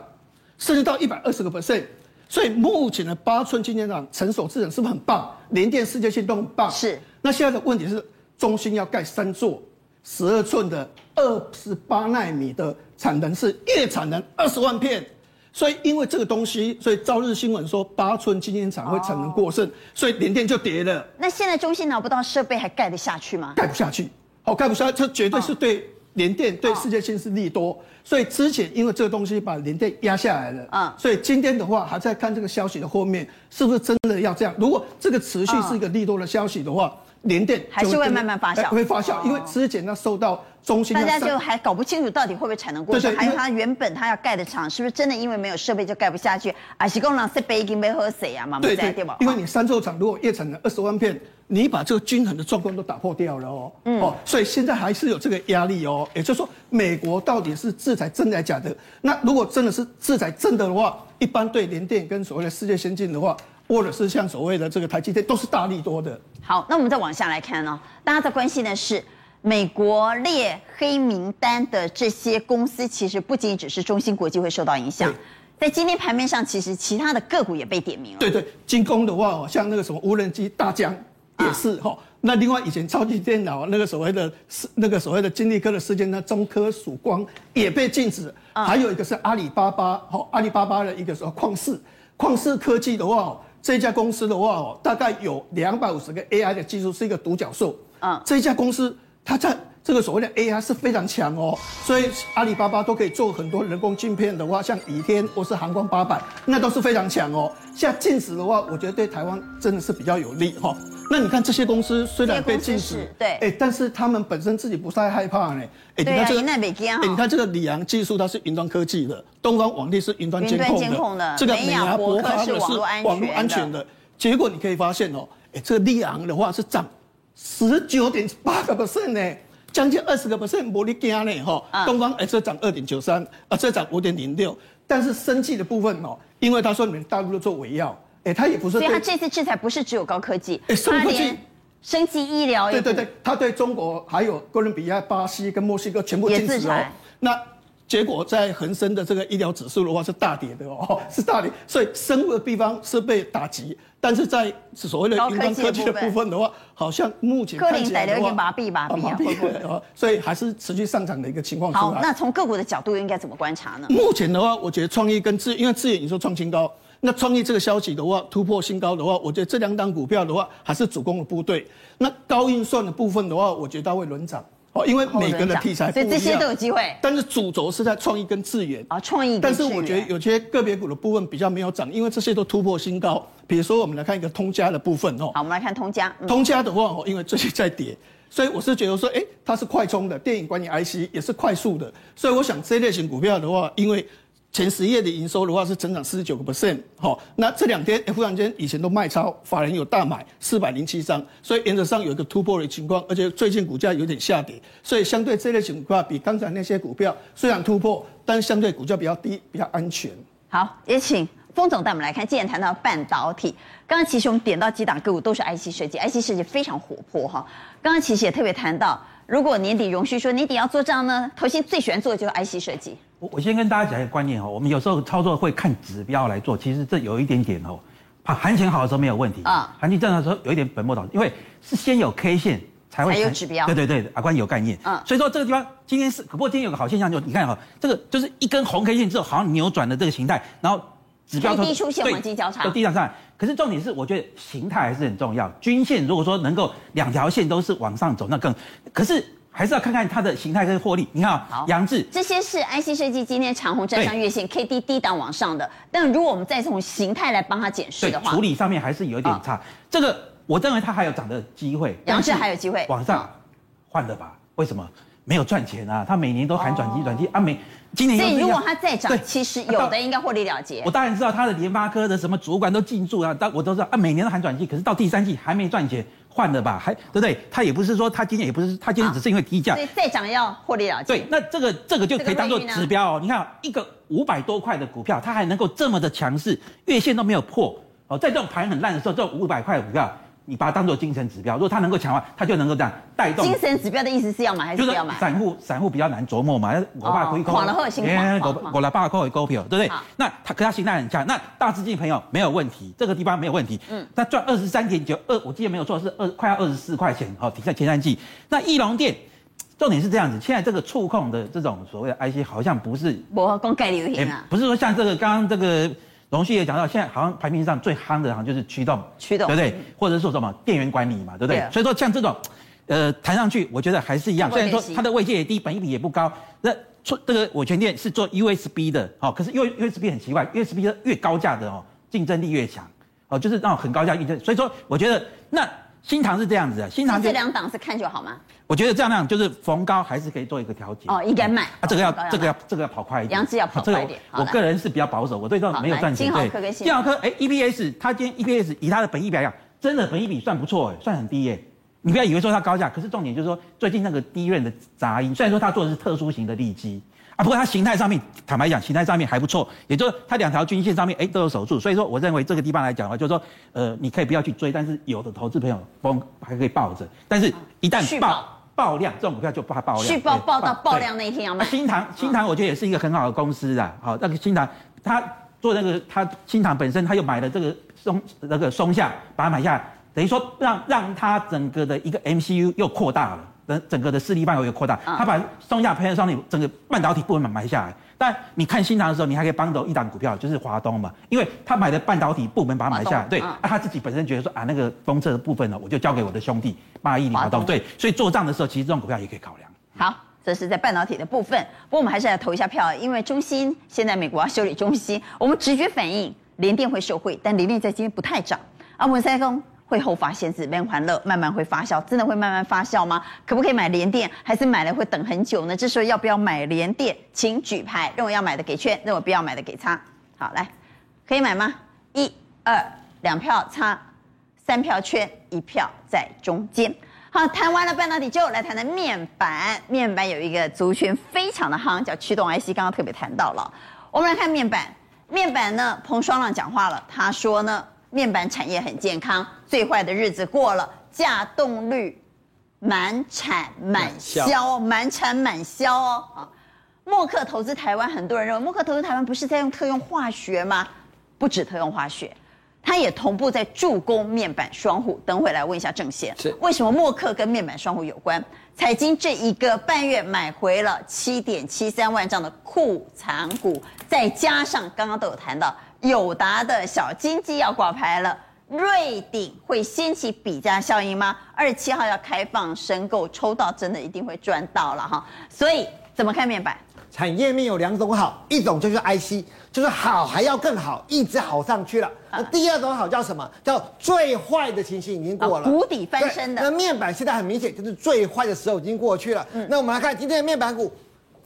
[0.59, 1.83] 甚至到一百二十个 percent。
[2.29, 5.37] 所以目前的八寸晶圆厂成熟制程是不是很棒？
[5.49, 6.71] 联电、世界性都很棒。
[6.71, 7.01] 是。
[7.21, 8.01] 那现在的问题是，
[8.39, 9.61] 中芯要盖三座
[10.05, 15.05] 十二寸的二十八纳米的产能是月产能二十万片。
[15.53, 21.05] 所以因为这个东西，所以朝日新闻说八寸晶圆厂会产能过剩，哦、所以联电就跌了。
[21.19, 23.53] 那现在中芯拿不到设备，还盖得下去吗？
[23.57, 24.09] 盖不下去，
[24.43, 27.77] 好、哦，盖不下去，这绝对是对联电、哦、对世界性是利多。
[28.03, 34.55] 所以之前因为这个东西把联电压下来了，嗯，所以今天的话还在看这个消息的后面是不是真的要这样。
[34.59, 40.45] 如果这个持续是一个利多的消息的话，联电还是会慢慢发酵，会发酵，因为之前呢受到。
[40.63, 46.55] 中心，大家就还搞不清楚到底会不会产能过剩，还有它原本它要盖的厂是不是真的因为没有设备就盖不下去？
[46.77, 48.61] 还，是工人设备已经没喝水啊嘛？
[48.61, 51.19] 对对对，因为你三座厂如果月产能二十万片，
[51.51, 53.73] 你把这个均衡的状况都打破掉了哦。
[53.85, 54.01] 嗯。
[54.01, 56.09] 哦，所以现在还是有这个压力哦。
[56.15, 58.75] 也就是说，美国到底是制裁真的假的？
[59.01, 63.37] 那如果真的是制裁真的的话，一般对联电跟所谓的世界先进的话，
[63.67, 66.19] 或者是像所谓的这个台积电，都是大力多的。
[66.41, 69.03] 好，那我们再往下来看呢、哦，大家在关心的是。
[69.43, 75.11] 美国列黑名单的这些公司，其实不仅只是中芯国际会受到影响，
[75.59, 78.19] 在今天盘面上，其实其他的个股也被点名了。
[78.19, 80.95] 对对，军工的话，像那个什么无人机大疆
[81.47, 81.97] 也是哈。
[82.21, 84.33] 那另外以前超级电脑那个所谓的
[84.75, 87.25] 那个所谓的金立科的事件，那中科曙光
[87.55, 88.33] 也被禁止。
[88.53, 91.81] 还有一个是阿里巴巴，哈，阿里巴巴的一个什么旷视，
[92.19, 97.75] 旷视科技的话，这家公司的话，大概有两百五十个 AI 的技术，是一个独角兽。
[98.01, 98.97] 嗯，这家公司。
[99.23, 107.51] 它在这个所谓的 AI 是非常强哦，所以阿里巴巴都可以做很多人工晶片的话，像倚天或是航光八百，那都是非常强哦。
[107.75, 110.77] 现在禁止的话，我觉得对台湾真的是比较有利哈。
[111.11, 115.63] 那你看这些公司虽然被禁止，对，哎，但是他们本身自己不太害怕呢。
[115.97, 120.59] 哎，你看这个，哎，你看这个里昂技术它是云端科技的，东方网力是云端监
[120.95, 123.85] 控的，这个美亚博科是网络安全的。
[124.17, 126.87] 结果你可以发现哦，哎，这个里昂的话是涨。
[127.35, 129.37] 十九点八个 percent 呢，
[129.73, 131.85] 将近二十个 percent，摩力加呢哈。
[131.87, 134.57] 东方哎，这涨二点九三，啊，这涨五点零六。
[134.87, 138.79] 但是生技的部分哦，因为他说你们大陆都做伪药，哎，他也不是。
[138.79, 141.37] 所以他这次制裁不是只有高科技，哎，生科技、
[141.81, 142.71] 生技医疗。
[142.71, 146.85] 对对对，他对中国还有哥伦比亚、巴西跟墨西哥全部禁止哦。
[147.21, 147.41] 那
[147.91, 151.51] 结果在恒生的这个医疗指数的话是大跌的哦， 是大跌。
[151.67, 153.77] 所以生物的地方是被打击。
[154.01, 161.73] 但是在所谓的云端科技的部分的话，好像目前看起来有点，麻痹麻痹，所以还是持续上涨的一个情况。
[161.73, 163.89] 好，那从个股的角度应该怎么观察呢？
[163.91, 171.67] 目前的话，我觉得创意跟智，因为智原你说创新高，那创意这个消息的话突破新高的话，我觉得这两档股票的话还是主攻的部队。
[171.99, 174.43] 那高运算的部分的话，我觉得它会轮涨。
[174.73, 176.97] 哦，因为每个人的题材所以这些都有机会。
[177.03, 179.39] 但是主轴是在创意跟资源啊，创意。
[179.41, 183.27] 但是我觉得有些个别股的部分比较没有涨，因为这些都突破新高。
[183.47, 185.33] 比如说，我们来看一个通家的部分哦。
[185.35, 186.15] 好，我们来看通家。
[186.21, 187.97] 嗯、通家的话哦，因为最近在跌，
[188.31, 191.93] 所以我是觉得说，哎，它是快充的电影管理 IC，也是快速的。
[192.15, 194.07] 所以我想这类型股票的话，因为。
[194.53, 208.07] 前十页的营收的话是增长四十九个 percent，好，那这两天忽然间以前都卖超，法人有大买四百零七张，所以原则上有一个突破的情况，而且最近股价有点下跌，所以相对这类情况比刚才那些股票虽然突破。
[208.23, 210.09] 但相对股价比较低，比较安全。
[210.49, 212.25] 好，也请丰总带我们来看。
[212.25, 213.53] 既然谈到半导体，
[213.89, 217.45] 刚刚其实我们点到几档个股都是 IC 设计，IC 设计非常活泼哈。
[217.83, 222.97] 刚刚其实也特别谈到，如果年底容许说年底要做账呢，投信最喜欢做的就是 IC 设计。
[223.21, 227.79] 我我先跟大家讲一个观念哈，我们有时候操作会看指标来做，其实这有一点点哦，
[228.25, 232.61] 怕行情好的时候没有问题啊，行情正常的时候有一点本末倒置，因为是先有 K 线。
[232.93, 234.77] 才会才有指标，对对对，阿关有概念。
[234.83, 240.83] 嗯，所以说这个地方今天是，不过今天有个好现象，就你看哈，这个就是一根红 K 线之后，好像扭转了这个形态，然后
[241.25, 243.15] 指标低出现黄金交叉，就地上上来。
[243.37, 245.49] 可是重点是，我觉得形态还是很重要。
[245.61, 248.53] 均线如果说能够两条线都是往上走，那更，
[248.93, 251.07] 可是还是要看看它的形态跟获利。
[251.13, 255.69] 你看啊，杨志，这些是 IC 设计今天长虹站上月线，K D 低档往上的。
[255.91, 259.57] 但如果我们再从形态来帮它检视的话，处理上面还是有一点差。
[259.57, 259.61] 哦、
[259.91, 263.29] 这个我认为它还有涨的机会，杨志还有机会往上。
[263.93, 264.39] 换的吧？
[264.55, 264.89] 为什么
[265.25, 266.05] 没有赚钱啊？
[266.07, 267.59] 他每年都喊转机转机啊，每
[267.93, 268.21] 今年。
[268.21, 270.81] 所以如果它再涨，其实有的应该获利了结。
[270.87, 276.79] 我当然知道他的联发科的什么主管都进驻啊，但我都知道啊，每年都喊转机，可是到第三季还没赚钱，换了吧？
[276.79, 277.37] 还对不对？
[277.51, 279.75] 他也不是说他今天也不是，他今天只是因为低价。
[279.75, 281.19] 所以再涨要获利了结。
[281.19, 283.19] 对，那这个这个就可以当做指标哦。
[283.21, 290.11] 你看一个五百多块的股票，它还能够这么的强势，月线都没有破哦，在这种盘很烂的时候，这种五百块的股票。
[290.51, 293.45] 你把它当做精神指标，如果它能够强化，它就能够这样带动。
[293.45, 295.15] 精神指标的意思是要买还是不要买？
[295.21, 297.55] 散户散户比较难琢磨嘛，我怕亏空。
[297.55, 298.41] 垮了后心慌。
[298.41, 299.91] 我我来八块股票，对不对？
[300.17, 303.79] 那它可它形态很强，那大资金朋友没有问题，这个地方没有问题。
[303.91, 304.05] 嗯。
[304.13, 308.19] 那赚二十三点九二，我记得没有错是二快要二十四块钱，好，停在前三季。
[308.49, 309.15] 那翼龙店，
[309.79, 313.23] 重点是这样子，现在这个触控的这种所谓的 IC 好像不是。
[313.33, 314.45] 我公概流行啊。
[314.51, 315.89] 不是说像这个刚刚这个。
[316.31, 319.75] 荣旭也讲到，现在好像排名上最夯的，好像就是驱动，驱动，对不对？
[319.99, 321.61] 或者是说什么电源管理嘛，对不对？
[321.71, 322.35] 所以说像这种，
[322.87, 324.51] 呃，谈上去，我觉得还是一样。
[324.51, 326.33] 虽然说它的位阶也低，本益比也不高。
[326.61, 332.89] 那做这个我全店是做 USB 的，哦，可是 U USB 很奇怪，USB 的越高价的哦，竞争力越强，
[333.29, 334.39] 哦，就是那种很高价竞争。
[334.41, 335.69] 所以说，我觉得那。
[336.03, 338.37] 新塘是这样子的，新塘这两档是看就好吗？
[338.67, 341.09] 我觉得这样那样就是逢高还是可以做一个调节。
[341.09, 341.63] 哦，应该卖。
[341.81, 343.39] 啊，这个要这个要这个要跑快一点。
[343.39, 344.19] 杨志要跑快一点。
[344.33, 346.27] 我个人是比较保守，我对这种没有赚钱。
[346.27, 351.59] 金豪科跟金豪科，哎，EPS，它今天 EPS 以它的本益比来讲，真的本益比算不错哎，算很低哎。
[352.03, 357.03] 你不要以为说它高价，可是重点就是说最近那个低润的杂音，虽然说它做的是特殊型的利基。
[357.43, 370.07] 不过它形态上面，坦白讲，形态上面还不错，也就是它两条均线上面，哎，都有守住，所以说我认为这个地方来讲的话，就是说，呃，你可以不要去追，但是有的投资朋友风还可以抱着，但是一旦爆爆量，这种股票就怕爆量。
[370.07, 371.65] 续爆爆到爆量那一天要卖。
[371.65, 374.69] 新塘，新塘我觉得也是一个很好的公司啊，好，那个新塘，
[375.03, 375.23] 他
[375.61, 383.47] 做那个，他新塘本身他又买了这个松那个松下，把它买下来，等于说让让它整个的一个 MCU 又扩大了。
[383.81, 387.95] 整个的势力范围有扩大，他把松下 Panasonic 整个半导体部门买下来。
[388.17, 399.71] 但你看新塘的时候，你还可以帮到一档股票，就是华东嘛，因为他买的半导体部门把它买下来，对，啊，他自己本身觉得说啊，那个封测的部分呢，我就交给我的兄弟八一零华东，对，所以做账的时候，其实这种股票也可以考量。
[399.97, 408.61] 好，这是在半导体的部分，不过我们还是要投一下票，因为中芯现在美国要修理中芯，我们直觉反应联电会受惠，但联电在今天不太涨，
[408.99, 409.63] 阿文三公。
[409.91, 413.21] 会后发先至，免欢乐，慢慢会发酵，真的会慢慢发酵吗？
[413.45, 414.31] 可不可以买联电？
[414.45, 415.77] 还是买了会等很久呢？
[415.77, 417.17] 这时候要不要买联电？
[417.33, 420.01] 请举牌，认为要买的给圈，认为不要买的给叉。
[420.39, 420.65] 好，来，
[421.27, 421.75] 可以买吗？
[422.13, 422.81] 一、二，
[423.23, 424.01] 两票叉，
[424.65, 426.95] 三票圈，一票在中间。
[427.33, 429.77] 好，谈完了半导体之后，来谈谈面板。
[429.89, 433.75] 面板有一个族群非常的夯，叫驱动 IC，刚刚特别谈到了。
[434.13, 434.87] 我们来看面板，
[435.29, 437.85] 面板呢，彭双浪讲话了，他说呢。
[438.11, 442.21] 面板产业很健康，最坏的日子过了，稼动率
[442.81, 446.25] 满产满销，满产满销哦。
[446.35, 446.49] 啊，
[447.05, 450.89] 默克投资台湾，很多人认为默克投资台湾不是在用特用化学吗？
[451.39, 452.37] 不止特用化学，
[452.83, 455.21] 它也同步在助攻面板双虎。
[455.25, 458.45] 等会来问一下正贤，是为什么默克跟面板双虎有关？
[458.75, 465.73] 彩晶这一个半月买回了七点七三万张的库藏股，再加上刚刚都有谈到。
[466.03, 468.37] 友达的小金鸡要挂牌了，
[468.69, 471.37] 瑞鼎会掀起比价效应吗？
[471.55, 475.27] 二十七号要开放申购，抽到真的一定会赚到了哈。
[475.51, 476.77] 所以怎么看面板？
[477.11, 482.11] 产业面有两种好，一种就是 IC，就是好还要更好，一直好上去了。
[482.31, 483.51] 那第二种好叫什么？
[483.63, 486.63] 叫最坏的情形已经过了，谷底翻身的。
[486.63, 489.47] 那面板现在很明显就是最坏的时候已经过去了。
[489.53, 490.91] 嗯，那我们来看今天的面板股。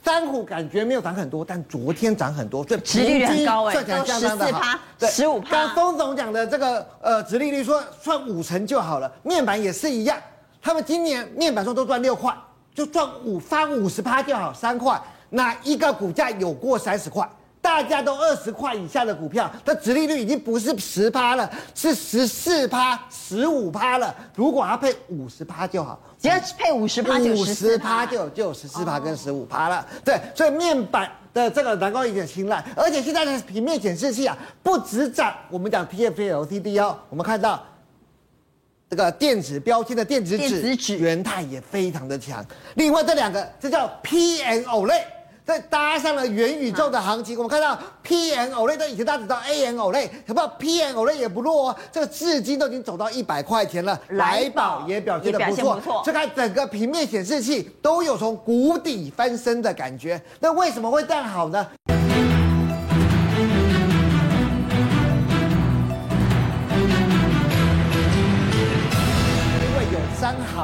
[0.05, 5.51] 三虎感觉没有涨很多，但昨天涨很多，所以殖利率很高哎，都十四趴，十五趴。
[5.51, 10.19] 刚刚封总讲的这个呃殖利率说算五成就好了，面板也是一样，
[10.61, 12.37] 他们今年面板说都赚六块，
[12.75, 15.01] 就赚五翻五十趴就好，三块。
[15.31, 17.27] 哪一个股价有过三十块？
[17.75, 24.15] 大家都二十块以下的股票，它殖利率已经不是十趴了，是十四趴、十五趴了。
[24.37, 29.85] 如果它配五十趴就好，只要配五十趴就五十趴就就有十四趴跟十五趴了。
[30.05, 37.61] 对，所以面板的这个能够一点青睐，而且现在的平面显示器啊，不止涨，我们讲 TFT LCD 哦，我们看到
[38.89, 42.47] 这个电子标签的电子纸、电子纸元太也非常的强。
[42.77, 45.03] 另外这两个，这叫 PMOLED。
[45.45, 53.99] 再搭上了元宇宙的行情，我们看到 PM OLED 的以前大家知道 AM OLED，有没有 PM OLED 也不弱哦，这个至今都已经走到一百块钱了。
[54.09, 60.21] 来宝也表现的不错，这看整个平面显示器都有从谷底翻身的感觉。
[60.41, 61.67] 那为什么会这样好呢？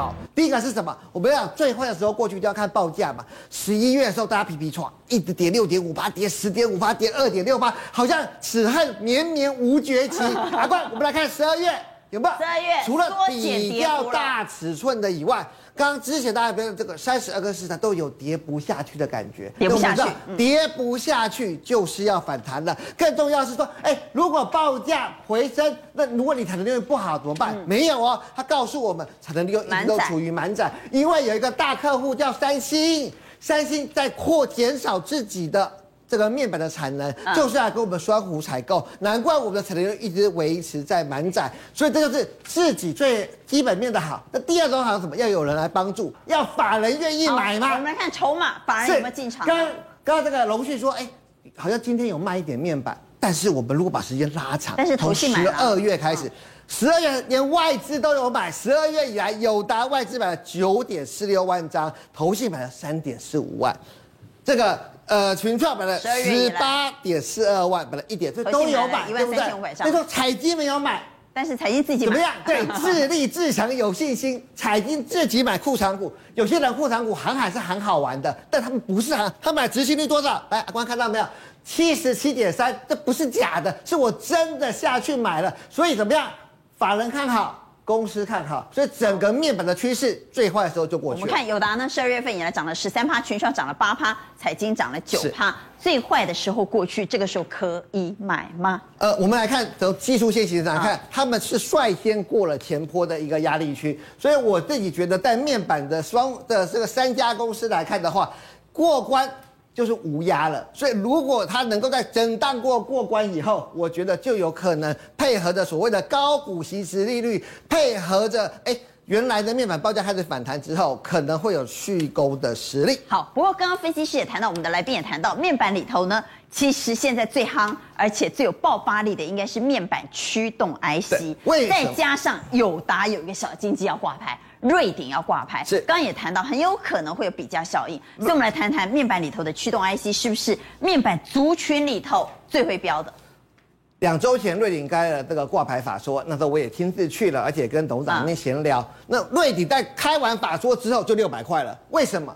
[0.01, 0.97] 好，第一个是什么？
[1.13, 3.23] 我们要讲最坏的时候过去就要看报价嘛。
[3.51, 10.23] 十一月的时候，大家皮皮创，一直跌六点五八，跌十点五八，跌二点六八，好像此恨绵绵无绝期。
[10.53, 11.71] 阿 冠，我们来看十二月
[12.09, 12.35] 有没有？
[12.39, 15.47] 十二月除了比较大尺寸的以外。
[15.81, 20.03] 刚刚之前大家觉得这个三十二个市场都有跌不下去的感觉，跌不下去，
[20.37, 22.77] 跌不下去就是要反弹了。
[22.99, 27.57] 更重要是说，哎，如果报价回升，那如果你产能利用不好怎么办？
[27.67, 33.11] 没有哦，他告诉我们产能利用一直都处于满载，因为有一个大客户叫三星，
[33.41, 35.80] 三星在扩减少自己的。
[36.11, 44.21] 这个面板的产能就是来跟我们双湖采购，难怪我们的产能一直维持在满载，所以这就是自己最基本面的好。
[44.33, 45.15] 那第二种好什么？
[45.15, 47.75] 要有人来帮助，要法人愿意买吗？
[47.75, 49.47] 我们来看筹码，法人有没有进场？
[49.47, 49.57] 刚
[50.03, 51.09] 刚刚这个龙旭说，哎，
[51.55, 56.29] 好像今天有卖一点面板，但是我们如果把时间拉长，但是投信买十二月开始，
[56.67, 63.73] 十二月连外资都有买，十二月以来友达外资买了九点四六万张，投信买了三点四五万，
[64.45, 64.77] 这个。
[65.11, 69.75] 呃，群创买了十八点四二万，买了一点，这都有买，对不对？
[69.75, 71.03] 所以说彩金没有买，
[71.35, 72.33] 但是彩金自己怎么样？
[72.47, 74.41] 对，自立自强有信心。
[74.55, 80.41] 彩金自己买库藏股，有些人库藏股航海是很好玩的，但他们不是航，他买执行率多少？
[80.51, 81.27] 来，阿光看到没有？
[81.65, 85.53] 七十七点三，这不是假的，是我真的下去买了。
[85.69, 86.31] 所以怎么样？
[86.79, 87.70] 法人看好。
[87.91, 91.23] 公司看好，所以整个面板的趋势最坏的时候就过去了。
[91.23, 95.53] 我们看友达呢，十二月份以来涨了十三趴，群创涨了八趴，彩晶涨了九趴。
[95.77, 98.81] 最坏的时候过去，这个时候可以买吗？
[98.99, 108.33] 呃，我们来看从技术线型上来看，啊、他们是率先过了前坡的一个压力区，所以我自己觉得在面板的双的这个三家公司来看的话，
[108.73, 109.29] 过关。
[109.73, 122.99] 就是无压了，所以如果它能够在震荡过过关以后，我觉得就有可能配合着所谓的高股息殖利率，配合着哎原来的面板报价开始反弹之后，可能会有续攻的实力。
[123.09, 131.37] 好，不过刚刚分析师也谈到，我们的来宾也谈到，面板里头呢，其实现在最夯而且最有爆发力的应该是面板驱动 IC，
[131.69, 134.39] 再加上友达有一个小经济要挂牌。
[134.61, 143.13] 瑞鼎要挂牌，是刚刚也谈到很有可能会有比价效应，所以我们来谈谈面板里头的驱动 IC 是不是面板族群里头最会标的？
[144.01, 148.87] 两周前瑞鼎开了这个挂牌法说，那时候我也亲自去了，而且跟董事长那边闲聊。
[149.07, 152.35] 那瑞鼎在开完法说之后就六百块了，为什么？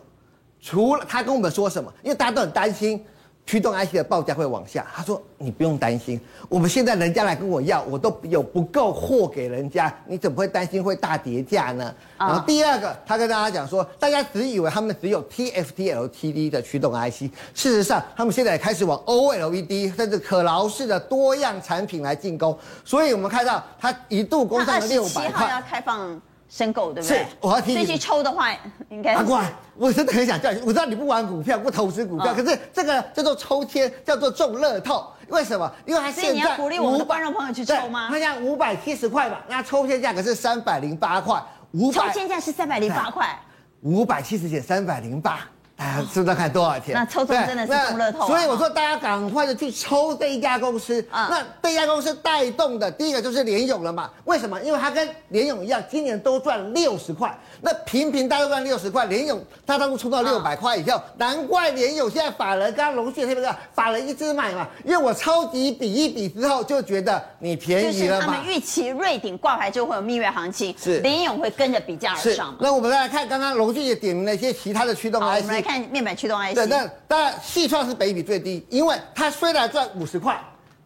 [0.61, 1.93] 除了他跟我们说什么？
[2.03, 3.05] 因为大家都很担心。
[3.47, 6.19] 驱动 IC 的报价会往下，他说你不用担心，
[6.49, 11.95] 我们现在人家来跟我要，我都有不够货给人家，你怎么会担心会大跌价呢？
[12.19, 25.47] 然后第二个，他跟大家讲说，大家只以为他们只有 TFTLTD 的驱动 IC，事实上他们现在也开始往 OLED 甚至可劳式的多样产品来进攻，所以我们看到他一度攻上了六百块。
[25.47, 26.21] 号要开放。
[26.55, 27.19] 申购对不对？
[27.19, 27.85] 是，我要听你。
[27.85, 28.49] 所以去抽的话，
[28.89, 29.15] 应该。
[29.15, 30.61] 阿怪，我真的很想叫你。
[30.61, 35.05] 我知道你不玩股票，不投资股票，哦、可是这个叫做抽签，叫做中乐透。
[35.31, 35.69] 为什么？
[35.85, 36.23] 因为他现在。
[36.23, 38.07] 所以你要鼓励我们的观众朋友去抽吗？
[38.09, 41.43] 他现在五百七十块吧，那抽签价格是三百零八块。
[41.73, 42.07] 五百。
[42.07, 43.37] 抽签价是三百零八块。
[43.81, 45.41] 五百七十减三百零八。
[45.77, 46.95] 大家知道看多少钱？
[46.95, 51.05] 那抽中真的是中乐透，所以我说大家赶快的去抽这一家公司。
[51.11, 54.09] 啊，那这一家公司带动的第一个就是联勇了嘛？
[54.25, 54.61] 为什么？
[54.63, 57.37] 因为它跟联勇一样，今年都赚六十块。
[57.61, 64.69] 那平平大概赚六十块，联勇它当初冲到六百块以后，难怪联勇现在法人刚刚龙旭是不是法人一直买嘛？
[64.85, 68.27] 因为我超级比一比之后就觉得你便宜了嘛。
[68.27, 72.55] 他们预期瑞鼎挂牌就会有蜜月行情，是联勇会跟着比价而上。
[72.61, 75.64] 那我们再来看刚刚龙旭也点名了一些其他的驱动 IC。
[75.65, 80.39] 看面板驱动 IC，对，那当然矽创是本益比最低，因为它虽然赚五十块，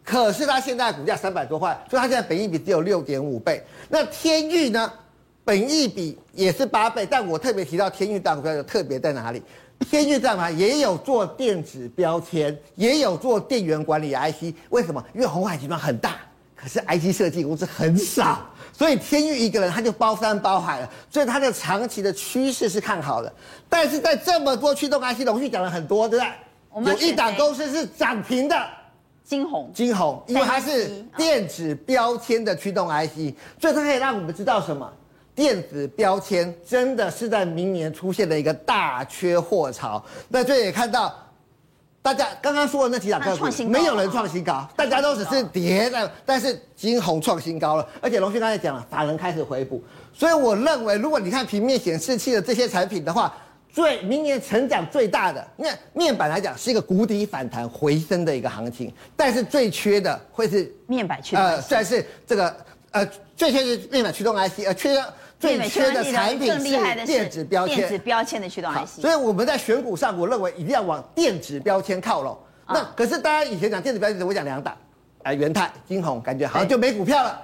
[0.05, 3.63] 可是它现在股价三百多块，所以它现在本益比只有六点五倍。
[3.89, 4.91] 那天域呢，
[5.45, 9.43] 本益比也是八倍，但我特别提到天域大股票有特别在哪里？
[9.89, 14.55] 天钰这样嘛，也有做电子标签，也有做电源管理 IC。
[14.71, 15.05] 为什么？
[15.15, 16.17] 因为红海集团很大，
[16.57, 18.45] 可是 IC 设计公司很少，
[18.79, 20.89] 所以天域一个人他就包山包海了。
[21.11, 23.33] 所以他的长期的趋势是看好的。
[23.69, 26.33] 但是在这么多驱动 IC，龙旭讲了很多，对不对？
[26.71, 28.57] 我们有一档公司是涨停的，
[29.25, 29.69] 晶宏。
[29.75, 34.89] 晶宏，因为它是电子标签的驱动 IC，所以它可以让我们知道什么？
[35.35, 40.05] 电子标签真的是在明年出现了一个大缺货潮。
[40.29, 41.15] 那这也看到，
[42.01, 46.11] 大家刚刚说的那几档个股，没有人创新高，大家都只是跌的。
[46.25, 49.83] 但是金红创新高了，而且龙旭刚才讲了，法人开始回补。
[50.15, 53.35] 所以我认为，如果你看平面显示器的这些产品的话，
[53.71, 62.57] 最明年成长最大的，那面板来讲是一个谷底反弹回升的一个行情，但是最缺的会是面板驱动，呃，算是这个
[62.93, 64.97] 呃最缺是面板驱动 IC，呃缺。
[65.39, 69.01] 最缺的产品是电子标签，电子标签的驱动 IC。
[69.01, 72.37] 所以我们在选股上，我认为一定要往电子标签靠拢。
[72.67, 74.77] 那可是大家以前讲电子标签，我讲两档，
[75.23, 77.41] 哎，元泰、晶宏，感觉好像就没股票了。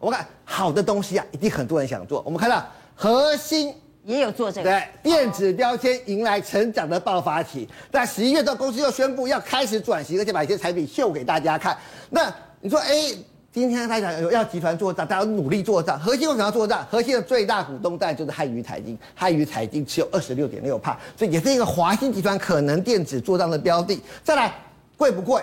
[0.00, 2.20] 我们看好的东西啊，一定很多人想做。
[2.26, 2.66] 我们看到
[2.96, 3.72] 核心
[4.02, 7.68] 也有做这个，对，电子标签迎来成长的爆发期。
[7.92, 11.78] 在十一月的公司又宣布要开始转型，而且把一些产品秀给大家看。
[12.10, 13.14] 那你说，哎？
[13.56, 15.98] 今天他讲要集团做账，大家努力做账。
[15.98, 16.86] 核心为什么要做账？
[16.90, 23.98] 核心的最大股东当然就是汉语财经，汉语财经持有二十六点六帕，所以也是一个华新集团可能电子做账的标的。
[24.22, 24.52] 再来，
[24.98, 25.42] 贵不贵？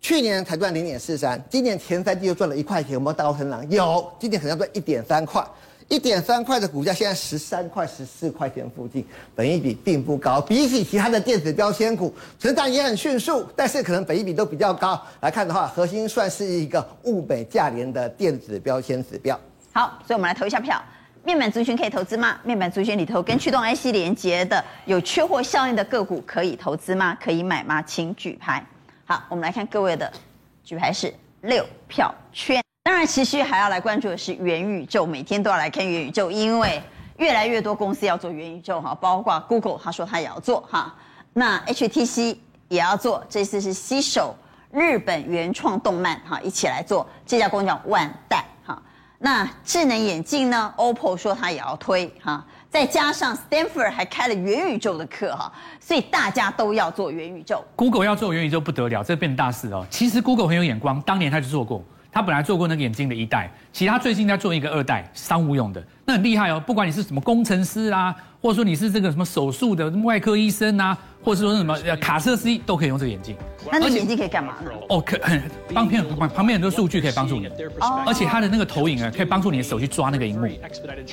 [0.00, 3.70] 去年才赚零点四三，今年前三季又赚了一块钱，有没有大成长？
[3.70, 5.46] 有，今年可能要赚一点三块。
[5.88, 10.38] 一点三块的股价，现在十三块、十四块钱附近，本益比并不高。
[10.40, 15.00] 比起其他的电子标签股，成长也很迅速，但是可能本益比都比较高。
[15.20, 19.38] 来看的话，核心算是一个物美价廉的电子标签指标。
[19.72, 20.78] 好，所以我们来投一下票。
[21.24, 22.38] 面板族群可以投资吗？
[22.44, 27.16] 面板族群里头跟驱动 IC 连接的有缺货效应的个股可以投资吗？
[27.22, 27.82] 可以买吗？
[27.82, 28.64] 请举牌。
[29.06, 30.10] 好，我们来看各位的
[30.62, 32.62] 举牌是六票圈。
[32.88, 36.82] 当然，持续还要来关注的是元宇宙，每天都要来看元宇宙，因为
[37.18, 40.94] 越来越多公司要做元宇宙哈，包括 Google，他说他也要做哈，
[41.34, 44.34] 那 HTC 也要做，这次是携手
[44.72, 48.82] 日本原创动漫哈一起来做，这家公司叫万代哈。
[49.18, 57.62] 那智能眼镜呢，OPPO 说他也要推哈，再加上 Stanford 还开了元宇宙的课哈，所以大家都要做元宇宙。
[57.76, 59.86] Google 要做元宇宙不得了，这变大事哦。
[59.90, 61.84] 其实 Google 很有眼光，当年他就做过。
[62.18, 66.60] 他本来做过那个眼镜的一代，其实他最近在做一个二代，商务用的，那很厉害哦。
[66.66, 68.12] 不管你是什么工程师啊，
[68.42, 73.36] 或者说你是这个什么手术的外科医生啊，或者说什么 卡车司机，都可以用这个眼镜。
[73.70, 74.72] 那这眼镜可以干嘛呢？
[74.88, 75.40] 哦，可很
[75.72, 76.02] 方便，
[76.34, 77.46] 旁边很多数据可以帮助你。
[77.78, 78.02] 哦。
[78.04, 80.48] 而且它的那个投影啊，可以帮助你的手去抓那个荧幕。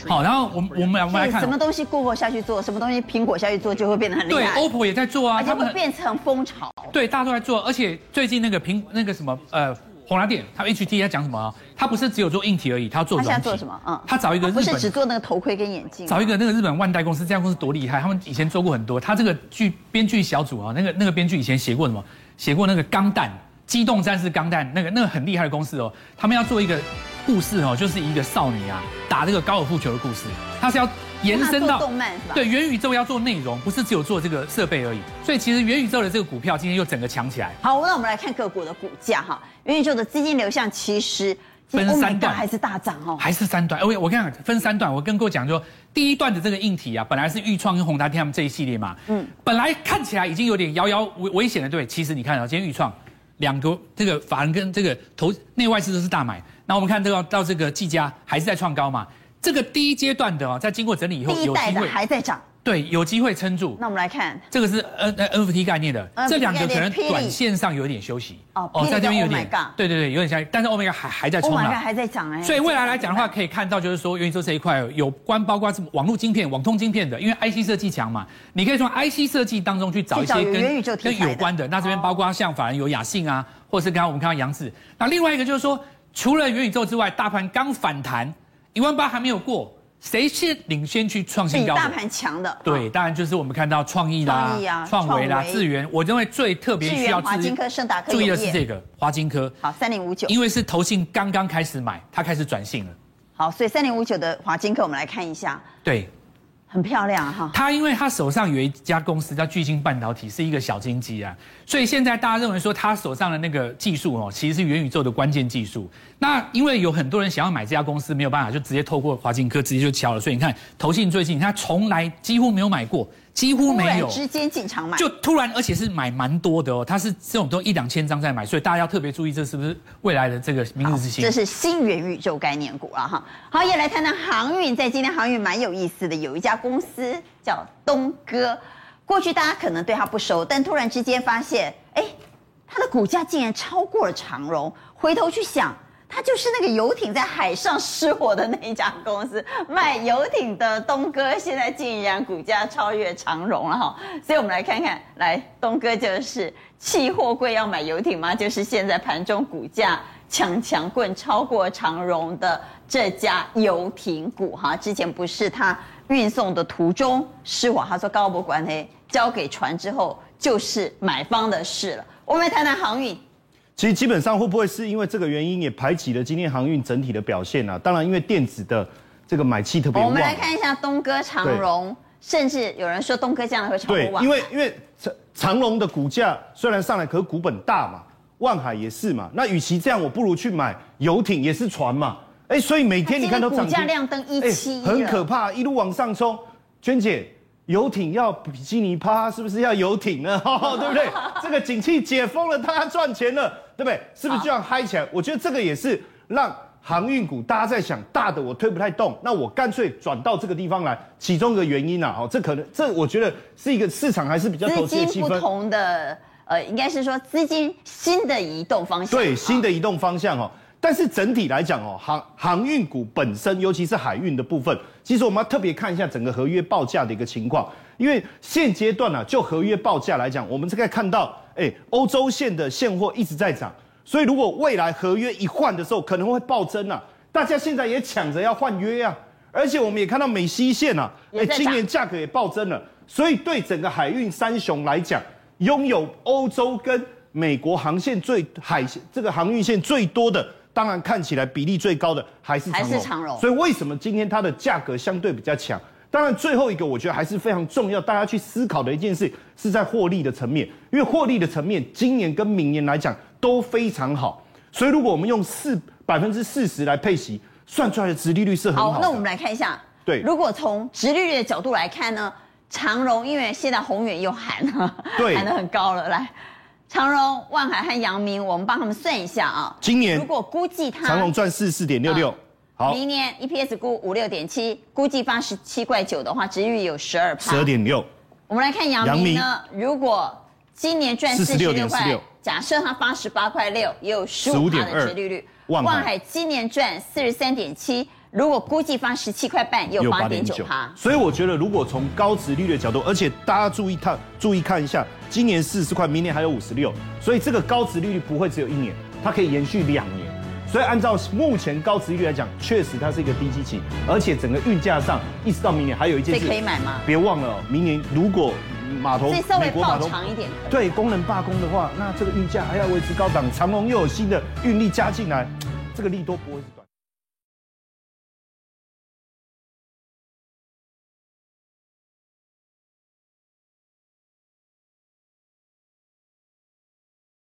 [0.07, 1.39] 好，然后我们我们来我们来看。
[1.39, 4.55] 什么东西 Google 下去做，什么东西苹果下去做，就会变得很厉害。
[4.55, 6.71] 对，OPPO 也在做啊，他们会变成风潮。
[6.91, 9.75] 对，大家都在做，而且最近那个苹那个什么呃。
[10.07, 11.53] 宏达电，他 HT 在讲什么啊？
[11.75, 13.29] 他不是只有做硬体而已，他要做软体。
[13.29, 13.81] 他现在做什么？
[13.87, 16.05] 嗯，他找一个日本，不是只做那个头盔跟眼镜。
[16.05, 17.99] 找一个那个日本万代公司，这家公司多厉害！
[17.99, 18.99] 他们以前做过很多。
[18.99, 22.03] 他这个剧编剧小组啊，那个那个编剧以前写过什么？
[22.37, 23.31] 写过那个钢弹、
[23.65, 25.91] 机动战士钢弹，那个那个很厉害的公司哦。
[26.15, 26.79] 他们要做一个
[27.25, 30.25] 故事哦，就是一个少女啊打这个高尔夫球的故事，
[30.61, 30.87] 他是要。
[31.25, 32.35] 延伸到动漫是吧？
[32.35, 34.99] 对，元宇宙要做内容，不是只有做这个设备而已。
[35.23, 37.51] 所以其实元宇宙的这个股票今天又整个强起来。
[37.61, 39.41] 好，那我们来看个股的股价哈。
[39.63, 41.35] 元宇宙的资金流向其实
[41.67, 43.81] 分三段，还是大涨哦，还是三段。
[43.81, 44.93] 我我跟你讲，分三段。
[44.93, 45.61] 我跟各位讲说，
[45.93, 51.85] 第一段的这个硬体啊，本来是钰创跟宏达电他们这一系列嘛，嗯，本来看起来已经有点遥遥危危险的，对。
[51.87, 52.93] 其实你看啊，今天钰创
[53.37, 56.41] 两个这个法人跟这个投内外资都是大买。
[56.67, 59.07] 那我们看这个到这个技嘉还是在创高嘛。
[59.45, 63.77] 这个第一阶段的哦，在经过整理以后，有机会还在涨，对，有机会撑住。
[63.79, 68.39] 那我们来看，这个是 N NFT 概念的，这两个可能短线上有一点休息。
[68.55, 72.41] 哦哦，在这边有点，对对对，有点像，但是 Omega 还还在冲啊，Omega 还在涨哎。
[72.41, 81.67] 所以未来来讲的话，可以看到就是说，元宇宙这一块有关，包括是网络晶片、网通晶片的，因为 IC 设计强嘛，你可以从 IC 设计当中去找一些跟跟有关的。
[81.67, 84.73] 那这边包括像反而有雅信啊，或者是刚刚我们看到杨子。
[84.97, 85.79] 那另外一个就是说，
[86.15, 88.33] 除了元宇宙之外，大盘刚反弹。
[88.75, 91.73] 一万八还没有过，谁是领先去创新高？
[91.73, 95.87] 比大盘强的，对，当然就是我们看到创意啦、创维啦、智源。
[95.93, 99.51] 我认为最特别需要华金科、盛达科注意的是这个华金科。
[99.61, 102.91] 好，三零五九，因为是投信刚刚开始买，它开始转性了。
[103.33, 105.57] 好，所以三零五九的华金科，我们来看一下。
[105.81, 106.09] 对。
[106.67, 111.33] 很漂亮哈，他因为他手上有一家公司叫巨星半导体，是一个小金鸡啊，
[111.65, 115.89] 所以现在大家认为说他手上的那个技术哦，其实是元宇宙的关键技术。
[116.19, 120.19] 那因为有很多人想要买这家公司，没有办法，就直接透过华金科直接就敲了。
[120.19, 126.85] 所以你看，投信最近他从来几乎没有买过，几乎没有，之间进场买，就突然，而且是买蛮多的哦。
[126.85, 131.21] 它是这种都一两千张在买，所以大家要特别注意，这是不是未来的这个明日之星？
[131.21, 133.23] 这是新元宇宙概念股啊哈。
[133.51, 137.13] 好，也来谈谈航运，在今天航运蛮有意思的，有一家公司
[137.43, 138.57] 叫东哥。
[139.05, 142.05] 过去大家可能对它不熟，但突然之间发现，哎，
[142.65, 144.73] 它的股价竟然超过了长荣。
[144.93, 145.75] 回头去想。
[146.07, 153.95] 他就是那个游艇在海上失火的那一家公司，卖游艇的东哥，现在竟然股价超越长荣了哈，
[154.25, 158.33] 所以我们来看看，来东哥就是弃货柜要买游艇吗？
[158.33, 159.99] 就是现在盘中股价
[160.29, 165.77] 强强棍超过长荣的这家游艇股哈，之前不是他
[166.07, 172.05] 运送的途中失火，他说高博管黑交给船之后就是买方的事了。
[172.23, 173.19] 我们来谈谈航运。
[173.75, 177.77] 其实基本上会不会是因为这个原因也排挤了今天航运整体的表现啊？
[177.77, 178.87] 当然，因为电子的
[179.27, 180.09] 这个买气特别旺。
[180.09, 184.19] 我们来看一下东哥长荣，甚至有人说东哥这样会超过万海。
[184.19, 188.01] 对，因为因为长长荣的股价虽然上来，可是股本大嘛，
[188.37, 189.29] 万海也是嘛。
[189.33, 192.17] 那与其这样，我不如去买游艇，也是船嘛。
[192.47, 193.65] 哎，所以每天你看都涨。
[193.65, 196.39] 股价亮灯一七一，很可怕，一路往上冲。
[196.81, 197.29] 娟姐。
[197.65, 200.39] 游艇要比基尼趴，是不是要游艇呢？
[200.79, 201.09] 对不对？
[201.41, 203.99] 这个景气解封了，大家赚钱了，对不对？
[204.13, 205.07] 是不是就要嗨起来？
[205.11, 215.29] 我觉得这个也是让航运股大家在想，大的我推不太动，那我干脆转到这个地方来，其中一个原因啊，哦，这可能这我觉得是一个市场还是比较投资的气氛。
[215.29, 219.19] 不同的，呃，应该是说资金新的移动方向。
[219.19, 220.51] 对，新的移动方向哦。
[220.85, 227.67] 但是整体来讲哦，航航运股本身，尤其是海运的部分，其实我们要特别看一下整个合约报价的一个情况，
[227.97, 233.73] 因为现阶段呢、啊，就合约报价来讲，我们这个看到，哎，欧洲线的现货一直在涨，
[234.03, 239.17] 所以如果未来合约一换的时候，可能会暴增啊，大家现在也抢着要换约啊，
[239.51, 245.19] 而且我们也看到美西线啊，哎，今年价格也暴增了，所以对整个海运三雄来讲，
[245.57, 250.47] 拥有欧洲跟美国航线最海这个航运线最多的。
[250.75, 253.39] 当然，看起来比例最高的还是长荣，还是长荣。
[253.39, 255.79] 所以为什么今天它的价格相对比较强？
[256.11, 264.45] 当然，最后一个我觉得还是非常重要，大家去思考的一件事是在获利的层面，因为获利的层面今年跟明年来讲都非常好。
[264.69, 268.91] 所以如果我们用四百分之四十来配息，算出来的殖利率是很好。
[268.91, 272.33] 好，那我们来看一下，对，如果从殖利率的角度来看呢，
[272.69, 276.29] 长荣因为现在宏远又喊了，对，喊得很高了，来。
[276.95, 279.75] 长荣、万海和阳明，我们帮他们算一下啊。
[279.81, 282.33] 今年如果估计它长荣赚四四点六六，
[282.73, 287.51] 好，明年 EPS 估五六点七，估计八十七块九的话，殖利率有十二趴。
[287.51, 288.01] 十二点六。
[288.47, 290.33] 我们来看阳明呢，如果
[290.73, 295.45] 今年赚四十六块，假设它八十八块六，也有十五趴的值利率。
[295.67, 298.07] 万海今年赚四十三点七。
[298.35, 300.91] 如果估计发十七块半，有八点九趴。
[300.93, 310.27] 所以我觉得，如果从高值利率的角度，而且大家注意看，注意看一下，今年四十块，明年还有五十六，所以这个高值利率不会只有一年，它可以延续两年。
[310.67, 316.99] 所以按照目前高值利率来讲，确实它是一个低基期，而且整个运价上一直到明年还有一件事，可以买吗？
[317.05, 318.53] 别忘了，明年如果
[318.99, 319.31] 码头
[319.61, 325.47] 美国码头长一点，对工人罢工的话，那这个运价还要维持高档，长龙又有新的运力加进来，
[325.95, 326.59] 这个利多不会。